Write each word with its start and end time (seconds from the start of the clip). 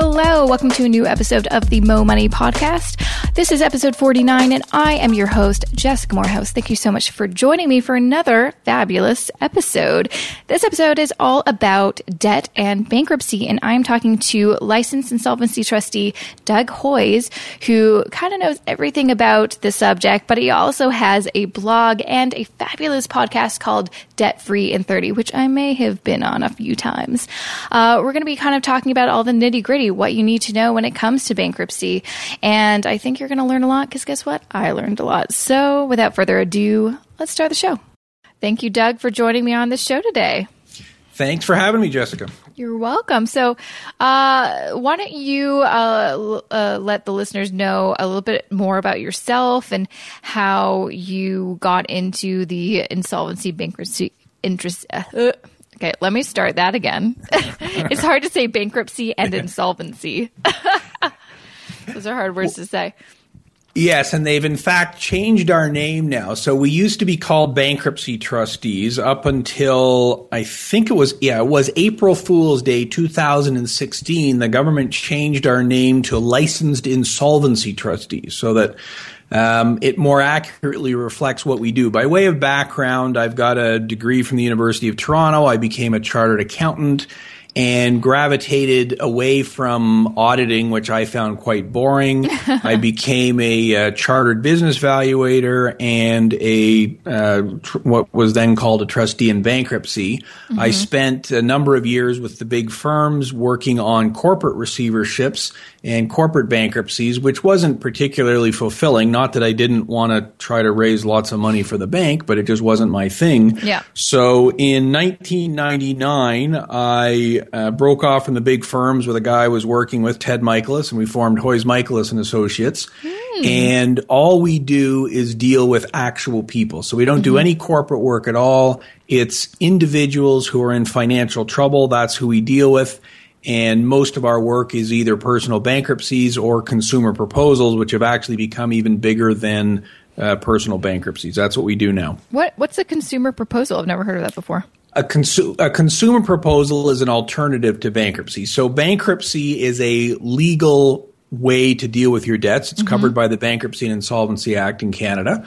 Hello, 0.00 0.46
welcome 0.46 0.70
to 0.70 0.84
a 0.84 0.88
new 0.88 1.06
episode 1.06 1.48
of 1.48 1.70
the 1.70 1.80
Mo 1.80 2.04
Money 2.04 2.28
Podcast. 2.28 3.02
This 3.38 3.52
is 3.52 3.62
episode 3.62 3.94
49, 3.94 4.50
and 4.52 4.64
I 4.72 4.94
am 4.94 5.14
your 5.14 5.28
host, 5.28 5.64
Jessica 5.72 6.12
Moorhouse. 6.12 6.50
Thank 6.50 6.70
you 6.70 6.74
so 6.74 6.90
much 6.90 7.12
for 7.12 7.28
joining 7.28 7.68
me 7.68 7.80
for 7.80 7.94
another 7.94 8.52
fabulous 8.64 9.30
episode. 9.40 10.12
This 10.48 10.64
episode 10.64 10.98
is 10.98 11.14
all 11.20 11.44
about 11.46 12.00
debt 12.18 12.48
and 12.56 12.88
bankruptcy, 12.88 13.46
and 13.46 13.60
I'm 13.62 13.84
talking 13.84 14.18
to 14.18 14.58
licensed 14.60 15.12
insolvency 15.12 15.62
trustee 15.62 16.14
Doug 16.46 16.66
Hoyes, 16.66 17.30
who 17.64 18.02
kind 18.10 18.34
of 18.34 18.40
knows 18.40 18.60
everything 18.66 19.12
about 19.12 19.56
the 19.60 19.70
subject, 19.70 20.26
but 20.26 20.36
he 20.36 20.50
also 20.50 20.88
has 20.88 21.28
a 21.36 21.44
blog 21.44 22.02
and 22.08 22.34
a 22.34 22.42
fabulous 22.42 23.06
podcast 23.06 23.60
called 23.60 23.88
Debt 24.16 24.42
Free 24.42 24.72
in 24.72 24.82
30, 24.82 25.12
which 25.12 25.32
I 25.32 25.46
may 25.46 25.74
have 25.74 26.02
been 26.02 26.24
on 26.24 26.42
a 26.42 26.48
few 26.48 26.74
times. 26.74 27.28
Uh, 27.70 28.00
we're 28.02 28.12
going 28.12 28.22
to 28.22 28.26
be 28.26 28.34
kind 28.34 28.56
of 28.56 28.62
talking 28.62 28.90
about 28.90 29.08
all 29.08 29.22
the 29.22 29.30
nitty 29.30 29.62
gritty, 29.62 29.92
what 29.92 30.12
you 30.12 30.24
need 30.24 30.42
to 30.42 30.52
know 30.52 30.72
when 30.72 30.84
it 30.84 30.96
comes 30.96 31.26
to 31.26 31.36
bankruptcy. 31.36 32.02
And 32.42 32.84
I 32.84 32.98
think 32.98 33.20
you're 33.20 33.27
going 33.28 33.38
to 33.38 33.44
learn 33.44 33.62
a 33.62 33.68
lot 33.68 33.88
because 33.88 34.04
guess 34.04 34.26
what? 34.26 34.42
I 34.50 34.72
learned 34.72 35.00
a 35.00 35.04
lot. 35.04 35.32
So 35.32 35.86
without 35.86 36.14
further 36.14 36.38
ado, 36.38 36.96
let's 37.18 37.32
start 37.32 37.50
the 37.50 37.54
show. 37.54 37.78
Thank 38.40 38.62
you, 38.62 38.70
Doug, 38.70 39.00
for 39.00 39.10
joining 39.10 39.44
me 39.44 39.54
on 39.54 39.68
the 39.68 39.76
show 39.76 40.00
today. 40.00 40.46
Thanks 41.14 41.44
for 41.44 41.56
having 41.56 41.80
me, 41.80 41.88
Jessica. 41.88 42.28
You're 42.54 42.76
welcome. 42.76 43.26
So, 43.26 43.56
uh, 43.98 44.70
why 44.72 44.96
don't 44.96 45.12
you 45.12 45.62
uh, 45.62 46.40
uh, 46.50 46.78
let 46.80 47.06
the 47.06 47.12
listeners 47.12 47.52
know 47.52 47.96
a 47.98 48.06
little 48.06 48.22
bit 48.22 48.50
more 48.52 48.78
about 48.78 49.00
yourself 49.00 49.72
and 49.72 49.88
how 50.22 50.86
you 50.88 51.58
got 51.60 51.86
into 51.90 52.46
the 52.46 52.86
insolvency 52.88 53.50
bankruptcy 53.50 54.12
interest? 54.44 54.86
Uh, 54.92 55.32
Okay, 55.78 55.92
let 56.00 56.12
me 56.12 56.24
start 56.24 56.56
that 56.56 56.74
again. 56.74 57.14
it's 57.30 58.00
hard 58.00 58.24
to 58.24 58.30
say 58.30 58.48
bankruptcy 58.48 59.16
and 59.16 59.32
insolvency. 59.34 60.32
Those 61.86 62.04
are 62.04 62.14
hard 62.14 62.34
words 62.34 62.54
to 62.54 62.66
say. 62.66 62.94
Yes, 63.78 64.12
and 64.12 64.26
they've 64.26 64.44
in 64.44 64.56
fact 64.56 64.98
changed 64.98 65.52
our 65.52 65.70
name 65.70 66.08
now. 66.08 66.34
So 66.34 66.56
we 66.56 66.68
used 66.68 66.98
to 66.98 67.04
be 67.04 67.16
called 67.16 67.54
bankruptcy 67.54 68.18
trustees 68.18 68.98
up 68.98 69.24
until 69.24 70.28
I 70.32 70.42
think 70.42 70.90
it 70.90 70.94
was 70.94 71.14
yeah, 71.20 71.38
it 71.38 71.46
was 71.46 71.70
April 71.76 72.16
Fool's 72.16 72.60
Day 72.60 72.84
2016. 72.84 74.40
The 74.40 74.48
government 74.48 74.92
changed 74.92 75.46
our 75.46 75.62
name 75.62 76.02
to 76.02 76.18
licensed 76.18 76.88
insolvency 76.88 77.72
trustees 77.72 78.34
so 78.34 78.54
that 78.54 78.74
um, 79.30 79.78
it 79.80 79.96
more 79.96 80.20
accurately 80.20 80.96
reflects 80.96 81.46
what 81.46 81.60
we 81.60 81.70
do. 81.70 81.88
By 81.88 82.06
way 82.06 82.26
of 82.26 82.40
background, 82.40 83.16
I've 83.16 83.36
got 83.36 83.58
a 83.58 83.78
degree 83.78 84.24
from 84.24 84.38
the 84.38 84.42
University 84.42 84.88
of 84.88 84.96
Toronto. 84.96 85.44
I 85.44 85.56
became 85.56 85.94
a 85.94 86.00
chartered 86.00 86.40
accountant 86.40 87.06
and 87.58 88.00
gravitated 88.00 88.98
away 89.00 89.42
from 89.42 90.16
auditing, 90.16 90.70
which 90.70 90.90
I 90.90 91.06
found 91.06 91.40
quite 91.40 91.72
boring. 91.72 92.28
I 92.46 92.76
became 92.76 93.40
a 93.40 93.74
uh, 93.74 93.90
chartered 93.90 94.42
business 94.42 94.78
valuator 94.78 95.74
and 95.80 96.32
a 96.34 96.96
uh, 97.04 97.58
tr- 97.60 97.78
what 97.78 98.14
was 98.14 98.34
then 98.34 98.54
called 98.54 98.82
a 98.82 98.86
trustee 98.86 99.28
in 99.28 99.42
bankruptcy. 99.42 100.18
Mm-hmm. 100.18 100.60
I 100.60 100.70
spent 100.70 101.32
a 101.32 101.42
number 101.42 101.74
of 101.74 101.84
years 101.84 102.20
with 102.20 102.38
the 102.38 102.44
big 102.44 102.70
firms 102.70 103.32
working 103.32 103.80
on 103.80 104.14
corporate 104.14 104.54
receiverships 104.56 105.52
and 105.84 106.10
corporate 106.10 106.48
bankruptcies, 106.48 107.20
which 107.20 107.44
wasn't 107.44 107.80
particularly 107.80 108.50
fulfilling. 108.50 109.12
Not 109.12 109.34
that 109.34 109.44
I 109.44 109.52
didn't 109.52 109.86
want 109.86 110.12
to 110.12 110.30
try 110.44 110.62
to 110.62 110.72
raise 110.72 111.04
lots 111.04 111.30
of 111.30 111.38
money 111.38 111.62
for 111.62 111.78
the 111.78 111.86
bank, 111.86 112.26
but 112.26 112.36
it 112.36 112.44
just 112.44 112.62
wasn't 112.62 112.90
my 112.90 113.08
thing. 113.08 113.56
Yeah. 113.58 113.82
So 113.94 114.50
in 114.50 114.92
1999, 114.92 116.56
I 116.56 117.40
uh, 117.52 117.70
broke 117.70 118.02
off 118.02 118.24
from 118.24 118.34
the 118.34 118.40
big 118.40 118.64
firms 118.64 119.06
with 119.06 119.14
a 119.16 119.20
guy 119.20 119.44
I 119.44 119.48
was 119.48 119.64
working 119.64 120.02
with, 120.02 120.18
Ted 120.18 120.40
Michalos, 120.40 120.90
and 120.90 120.98
we 120.98 121.06
formed 121.06 121.38
Hoyes 121.38 121.64
Michalos 121.64 122.10
and 122.10 122.18
Associates. 122.20 122.88
Mm. 123.02 123.46
And 123.46 124.00
all 124.08 124.42
we 124.42 124.58
do 124.58 125.06
is 125.06 125.34
deal 125.34 125.68
with 125.68 125.86
actual 125.94 126.42
people. 126.42 126.82
So 126.82 126.96
we 126.96 127.04
don't 127.04 127.18
mm-hmm. 127.18 127.22
do 127.22 127.38
any 127.38 127.54
corporate 127.54 128.00
work 128.00 128.26
at 128.26 128.34
all. 128.34 128.82
It's 129.06 129.54
individuals 129.60 130.48
who 130.48 130.60
are 130.62 130.72
in 130.72 130.84
financial 130.86 131.44
trouble. 131.44 131.86
That's 131.86 132.16
who 132.16 132.26
we 132.26 132.40
deal 132.40 132.72
with 132.72 133.00
and 133.44 133.86
most 133.86 134.16
of 134.16 134.24
our 134.24 134.40
work 134.40 134.74
is 134.74 134.92
either 134.92 135.16
personal 135.16 135.60
bankruptcies 135.60 136.36
or 136.36 136.62
consumer 136.62 137.12
proposals, 137.12 137.76
which 137.76 137.92
have 137.92 138.02
actually 138.02 138.36
become 138.36 138.72
even 138.72 138.98
bigger 138.98 139.34
than 139.34 139.84
uh, 140.16 140.36
personal 140.36 140.78
bankruptcies. 140.78 141.34
That's 141.34 141.56
what 141.56 141.64
we 141.64 141.76
do 141.76 141.92
now. 141.92 142.18
What 142.30 142.52
What's 142.56 142.78
a 142.78 142.84
consumer 142.84 143.32
proposal? 143.32 143.78
I've 143.78 143.86
never 143.86 144.04
heard 144.04 144.16
of 144.16 144.22
that 144.22 144.34
before. 144.34 144.64
A, 144.94 145.02
consu- 145.02 145.54
a 145.60 145.70
consumer 145.70 146.22
proposal 146.22 146.90
is 146.90 147.02
an 147.02 147.08
alternative 147.08 147.80
to 147.80 147.90
bankruptcy. 147.90 148.46
So 148.46 148.68
bankruptcy 148.68 149.62
is 149.62 149.80
a 149.80 150.14
legal 150.14 151.08
way 151.30 151.74
to 151.74 151.86
deal 151.86 152.10
with 152.10 152.26
your 152.26 152.38
debts. 152.38 152.72
It's 152.72 152.80
mm-hmm. 152.80 152.88
covered 152.88 153.14
by 153.14 153.28
the 153.28 153.36
Bankruptcy 153.36 153.86
and 153.86 153.92
Insolvency 153.92 154.56
Act 154.56 154.82
in 154.82 154.92
Canada. 154.92 155.46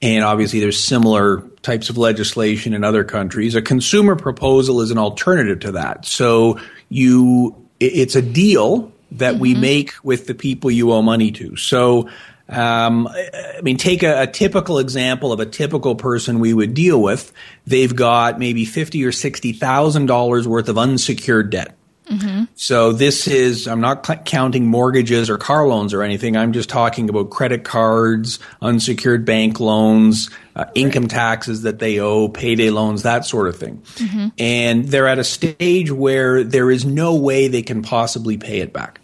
And 0.00 0.24
obviously, 0.24 0.58
there's 0.58 0.82
similar 0.82 1.42
types 1.62 1.88
of 1.88 1.96
legislation 1.96 2.74
in 2.74 2.82
other 2.82 3.04
countries. 3.04 3.54
A 3.54 3.62
consumer 3.62 4.16
proposal 4.16 4.80
is 4.80 4.90
an 4.90 4.98
alternative 4.98 5.60
to 5.60 5.72
that. 5.72 6.04
So 6.04 6.58
you, 6.92 7.68
it's 7.80 8.14
a 8.14 8.22
deal 8.22 8.92
that 9.12 9.34
mm-hmm. 9.34 9.42
we 9.42 9.54
make 9.54 9.92
with 10.02 10.26
the 10.26 10.34
people 10.34 10.70
you 10.70 10.92
owe 10.92 11.02
money 11.02 11.30
to. 11.32 11.56
So, 11.56 12.08
um, 12.48 13.08
I 13.08 13.60
mean, 13.62 13.76
take 13.76 14.02
a, 14.02 14.22
a, 14.22 14.26
typical 14.26 14.78
example 14.78 15.32
of 15.32 15.40
a 15.40 15.46
typical 15.46 15.94
person 15.94 16.38
we 16.38 16.52
would 16.52 16.74
deal 16.74 17.00
with. 17.00 17.32
They've 17.66 17.94
got 17.94 18.38
maybe 18.38 18.64
fifty 18.64 19.04
or 19.04 19.12
sixty 19.12 19.52
thousand 19.52 20.06
dollars 20.06 20.46
worth 20.46 20.68
of 20.68 20.76
unsecured 20.76 21.50
debt. 21.50 21.76
Mm-hmm. 22.12 22.44
So 22.54 22.92
this 22.92 23.26
is, 23.26 23.66
I'm 23.66 23.80
not 23.80 24.06
c- 24.06 24.16
counting 24.24 24.66
mortgages 24.66 25.30
or 25.30 25.38
car 25.38 25.66
loans 25.66 25.94
or 25.94 26.02
anything. 26.02 26.36
I'm 26.36 26.52
just 26.52 26.68
talking 26.68 27.08
about 27.08 27.30
credit 27.30 27.64
cards, 27.64 28.38
unsecured 28.60 29.24
bank 29.24 29.60
loans, 29.60 30.28
uh, 30.54 30.64
right. 30.64 30.72
income 30.74 31.08
taxes 31.08 31.62
that 31.62 31.78
they 31.78 31.98
owe, 31.98 32.28
payday 32.28 32.70
loans, 32.70 33.04
that 33.04 33.24
sort 33.24 33.48
of 33.48 33.56
thing. 33.56 33.78
Mm-hmm. 33.94 34.28
And 34.38 34.84
they're 34.84 35.08
at 35.08 35.18
a 35.18 35.24
stage 35.24 35.90
where 35.90 36.44
there 36.44 36.70
is 36.70 36.84
no 36.84 37.14
way 37.16 37.48
they 37.48 37.62
can 37.62 37.82
possibly 37.82 38.36
pay 38.36 38.60
it 38.60 38.72
back. 38.72 39.00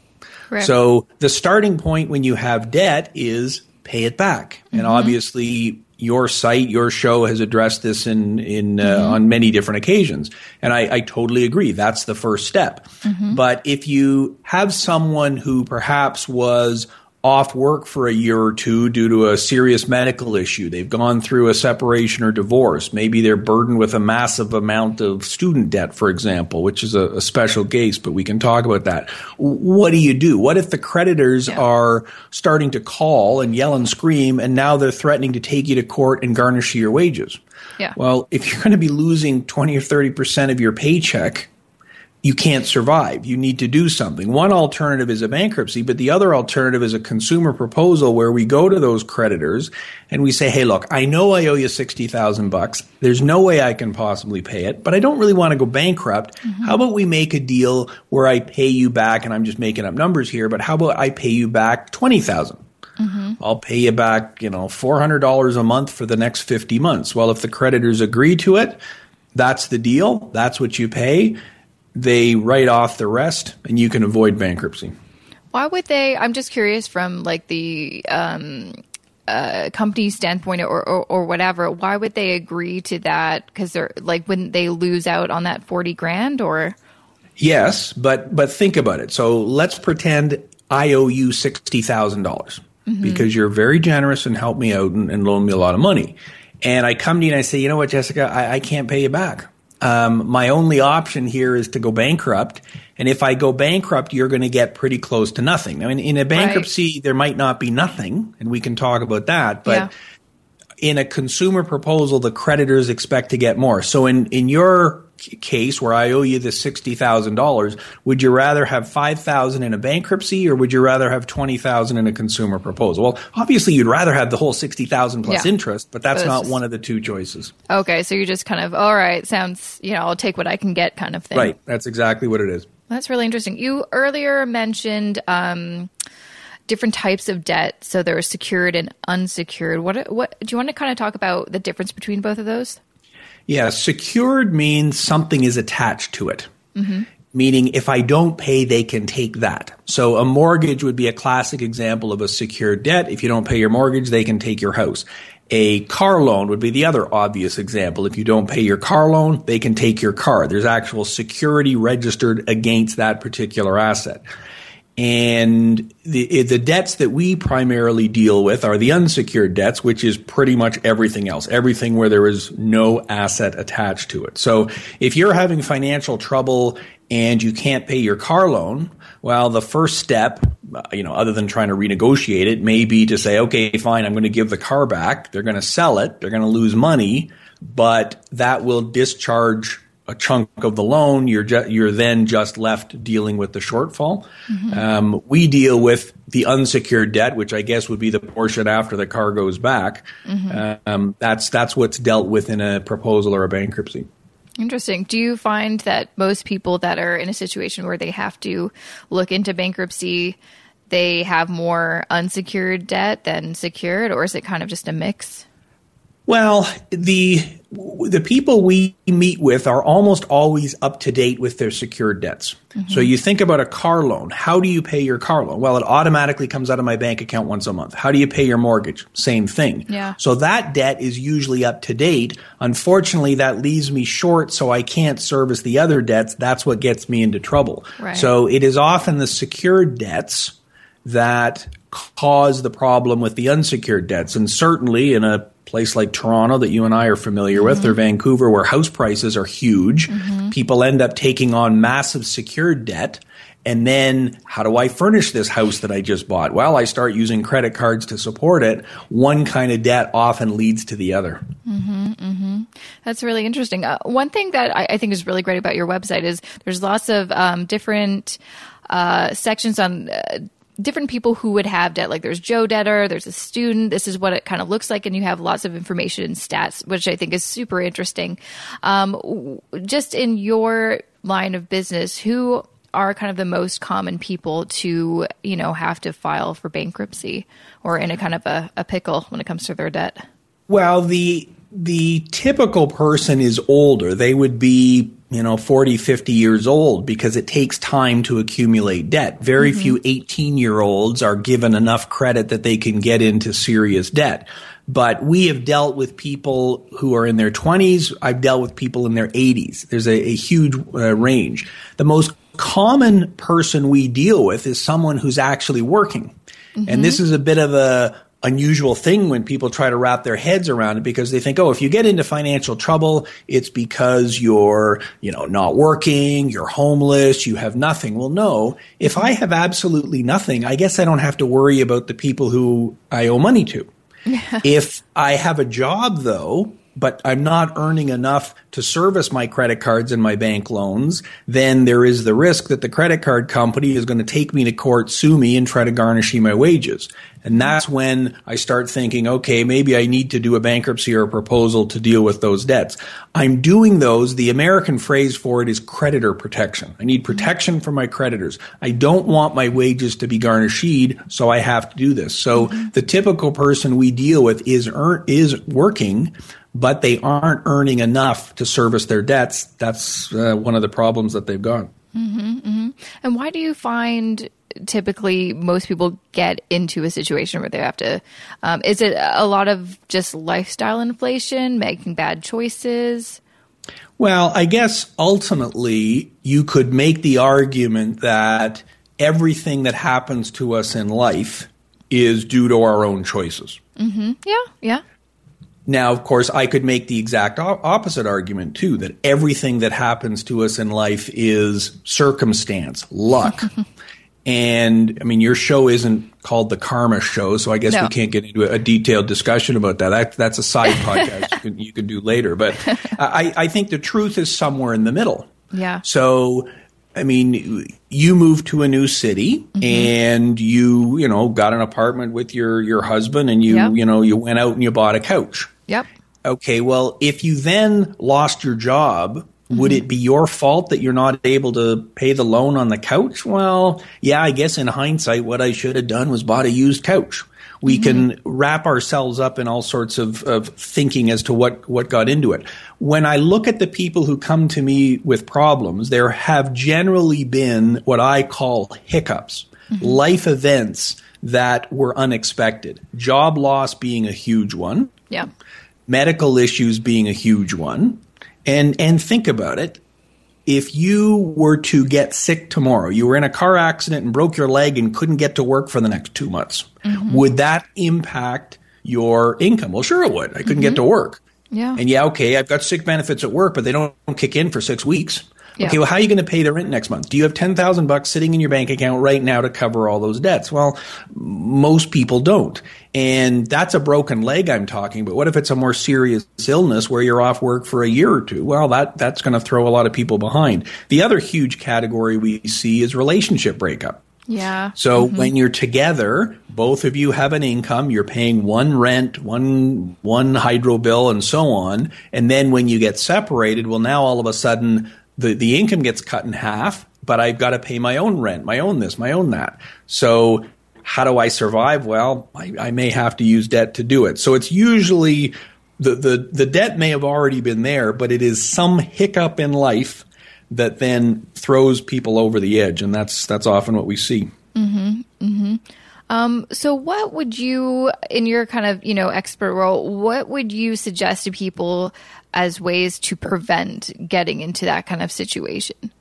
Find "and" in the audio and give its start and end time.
4.78-4.86, 10.62-10.72, 33.42-33.54, 33.74-33.88, 34.40-34.54, 36.24-36.34, 50.10-50.22, 59.24-59.32, 73.64-73.78, 94.26-94.36, 94.90-95.10, 95.10-95.24, 96.62-96.84, 97.32-97.38, 102.96-103.08, 108.40-108.50, 138.76-138.94, 164.98-165.94, 177.12-177.40, 244.36-244.50, 246.84-246.94, 253.66-253.86, 275.06-275.14, 276.24-276.34, 316.88-317.04, 340.12-340.22, 345.56-345.66, 347.44-347.60, 373.22-373.34, 404.46-405.16, 419.82-420.60, 423.48-423.64, 424.74-424.82, 458.66-459.00, 459.00-459.22, 464.24-464.34, 464.98-465.14, 471.98-472.10, 483.14-483.66, 501.28-501.44, 502.32-502.50, 523.00-523.14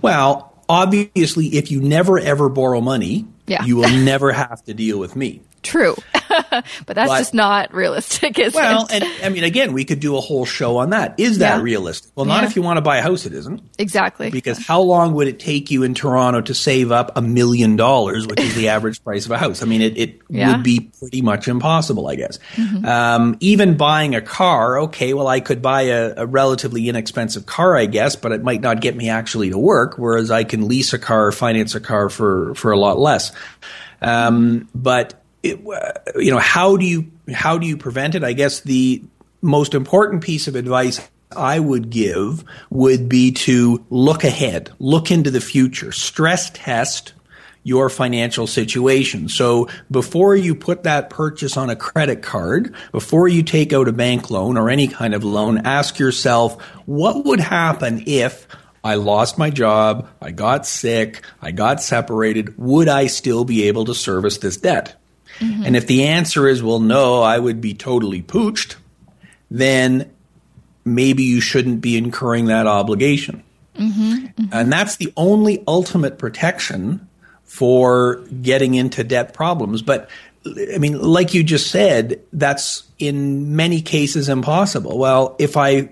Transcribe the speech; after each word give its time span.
Well, 0.00 0.54
obviously, 0.68 1.48
if 1.48 1.72
you 1.72 1.80
never 1.80 2.20
ever 2.20 2.48
borrow 2.48 2.80
money, 2.80 3.26
yeah. 3.48 3.64
you 3.64 3.76
will 3.76 3.90
never 4.04 4.30
have 4.30 4.62
to 4.64 4.74
deal 4.74 5.00
with 5.00 5.16
me. 5.16 5.42
True. 5.62 5.94
but 6.12 6.64
that's 6.86 7.10
but, 7.10 7.18
just 7.18 7.34
not 7.34 7.74
realistic, 7.74 8.38
is 8.38 8.54
well, 8.54 8.86
it? 8.86 9.02
and 9.02 9.04
I 9.22 9.28
mean, 9.28 9.44
again, 9.44 9.72
we 9.72 9.84
could 9.84 10.00
do 10.00 10.16
a 10.16 10.20
whole 10.20 10.46
show 10.46 10.78
on 10.78 10.90
that. 10.90 11.18
Is 11.18 11.38
that 11.38 11.56
yeah. 11.56 11.62
realistic? 11.62 12.12
Well, 12.14 12.24
not 12.24 12.42
yeah. 12.42 12.48
if 12.48 12.56
you 12.56 12.62
want 12.62 12.78
to 12.78 12.82
buy 12.82 12.98
a 12.98 13.02
house, 13.02 13.26
it 13.26 13.34
isn't. 13.34 13.62
Exactly. 13.78 14.30
Because 14.30 14.64
how 14.64 14.80
long 14.80 15.12
would 15.14 15.28
it 15.28 15.38
take 15.38 15.70
you 15.70 15.82
in 15.82 15.94
Toronto 15.94 16.40
to 16.40 16.54
save 16.54 16.92
up 16.92 17.16
a 17.16 17.22
million 17.22 17.76
dollars, 17.76 18.26
which 18.26 18.40
is 18.40 18.54
the 18.54 18.68
average 18.70 19.02
price 19.04 19.26
of 19.26 19.32
a 19.32 19.38
house? 19.38 19.62
I 19.62 19.66
mean, 19.66 19.82
it, 19.82 19.98
it 19.98 20.20
yeah. 20.28 20.52
would 20.52 20.62
be 20.62 20.90
pretty 20.98 21.20
much 21.20 21.46
impossible, 21.46 22.08
I 22.08 22.14
guess. 22.14 22.38
Mm-hmm. 22.54 22.84
Um, 22.86 23.36
even 23.40 23.76
buying 23.76 24.14
a 24.14 24.22
car, 24.22 24.80
okay, 24.80 25.12
well, 25.12 25.28
I 25.28 25.40
could 25.40 25.60
buy 25.60 25.82
a, 25.82 26.14
a 26.16 26.26
relatively 26.26 26.88
inexpensive 26.88 27.44
car, 27.44 27.76
I 27.76 27.84
guess, 27.86 28.16
but 28.16 28.32
it 28.32 28.42
might 28.42 28.62
not 28.62 28.80
get 28.80 28.96
me 28.96 29.10
actually 29.10 29.50
to 29.50 29.58
work, 29.58 29.98
whereas 29.98 30.30
I 30.30 30.44
can 30.44 30.68
lease 30.68 30.94
a 30.94 30.98
car 30.98 31.26
or 31.26 31.32
finance 31.32 31.74
a 31.74 31.80
car 31.80 32.08
for, 32.08 32.54
for 32.54 32.72
a 32.72 32.78
lot 32.78 32.98
less. 32.98 33.32
Um, 34.02 34.68
but 34.74 35.19
it, 35.42 35.60
uh, 35.66 35.92
you 36.16 36.30
know, 36.30 36.38
how 36.38 36.76
do 36.76 36.84
you 36.84 37.10
how 37.32 37.58
do 37.58 37.66
you 37.66 37.76
prevent 37.76 38.14
it? 38.14 38.24
I 38.24 38.32
guess 38.32 38.60
the 38.60 39.02
most 39.42 39.74
important 39.74 40.22
piece 40.22 40.48
of 40.48 40.56
advice 40.56 41.00
I 41.34 41.58
would 41.58 41.90
give 41.90 42.44
would 42.70 43.08
be 43.08 43.32
to 43.32 43.84
look 43.88 44.24
ahead, 44.24 44.70
look 44.78 45.10
into 45.10 45.30
the 45.30 45.40
future, 45.40 45.92
stress 45.92 46.50
test 46.50 47.14
your 47.62 47.90
financial 47.90 48.46
situation. 48.46 49.28
So 49.28 49.68
before 49.90 50.34
you 50.34 50.54
put 50.54 50.84
that 50.84 51.10
purchase 51.10 51.56
on 51.56 51.68
a 51.68 51.76
credit 51.76 52.22
card, 52.22 52.74
before 52.90 53.28
you 53.28 53.42
take 53.42 53.72
out 53.72 53.86
a 53.86 53.92
bank 53.92 54.30
loan 54.30 54.56
or 54.56 54.70
any 54.70 54.88
kind 54.88 55.14
of 55.14 55.24
loan, 55.24 55.58
ask 55.66 55.98
yourself, 55.98 56.60
what 56.86 57.24
would 57.26 57.40
happen 57.40 58.04
if 58.06 58.48
I 58.82 58.94
lost 58.94 59.36
my 59.36 59.50
job, 59.50 60.08
I 60.22 60.30
got 60.30 60.66
sick, 60.66 61.22
I 61.42 61.50
got 61.50 61.82
separated, 61.82 62.56
would 62.56 62.88
I 62.88 63.08
still 63.08 63.44
be 63.44 63.64
able 63.64 63.84
to 63.86 63.94
service 63.94 64.38
this 64.38 64.56
debt? 64.56 64.99
Mm-hmm. 65.40 65.64
And 65.64 65.76
if 65.76 65.86
the 65.86 66.04
answer 66.04 66.46
is, 66.46 66.62
well, 66.62 66.80
no, 66.80 67.22
I 67.22 67.38
would 67.38 67.60
be 67.60 67.74
totally 67.74 68.22
pooched, 68.22 68.76
then 69.50 70.10
maybe 70.84 71.22
you 71.24 71.40
shouldn't 71.40 71.80
be 71.80 71.96
incurring 71.96 72.46
that 72.46 72.66
obligation. 72.66 73.42
Mm-hmm. 73.76 74.12
Mm-hmm. 74.12 74.44
And 74.52 74.72
that's 74.72 74.96
the 74.96 75.12
only 75.16 75.64
ultimate 75.66 76.18
protection 76.18 77.08
for 77.44 78.16
getting 78.42 78.74
into 78.74 79.02
debt 79.02 79.34
problems. 79.34 79.82
But 79.82 80.08
I 80.46 80.78
mean, 80.78 81.00
like 81.00 81.34
you 81.34 81.42
just 81.42 81.70
said, 81.70 82.20
that's 82.32 82.84
in 82.98 83.56
many 83.56 83.82
cases 83.82 84.28
impossible. 84.28 84.98
Well, 84.98 85.36
if 85.38 85.56
I 85.56 85.90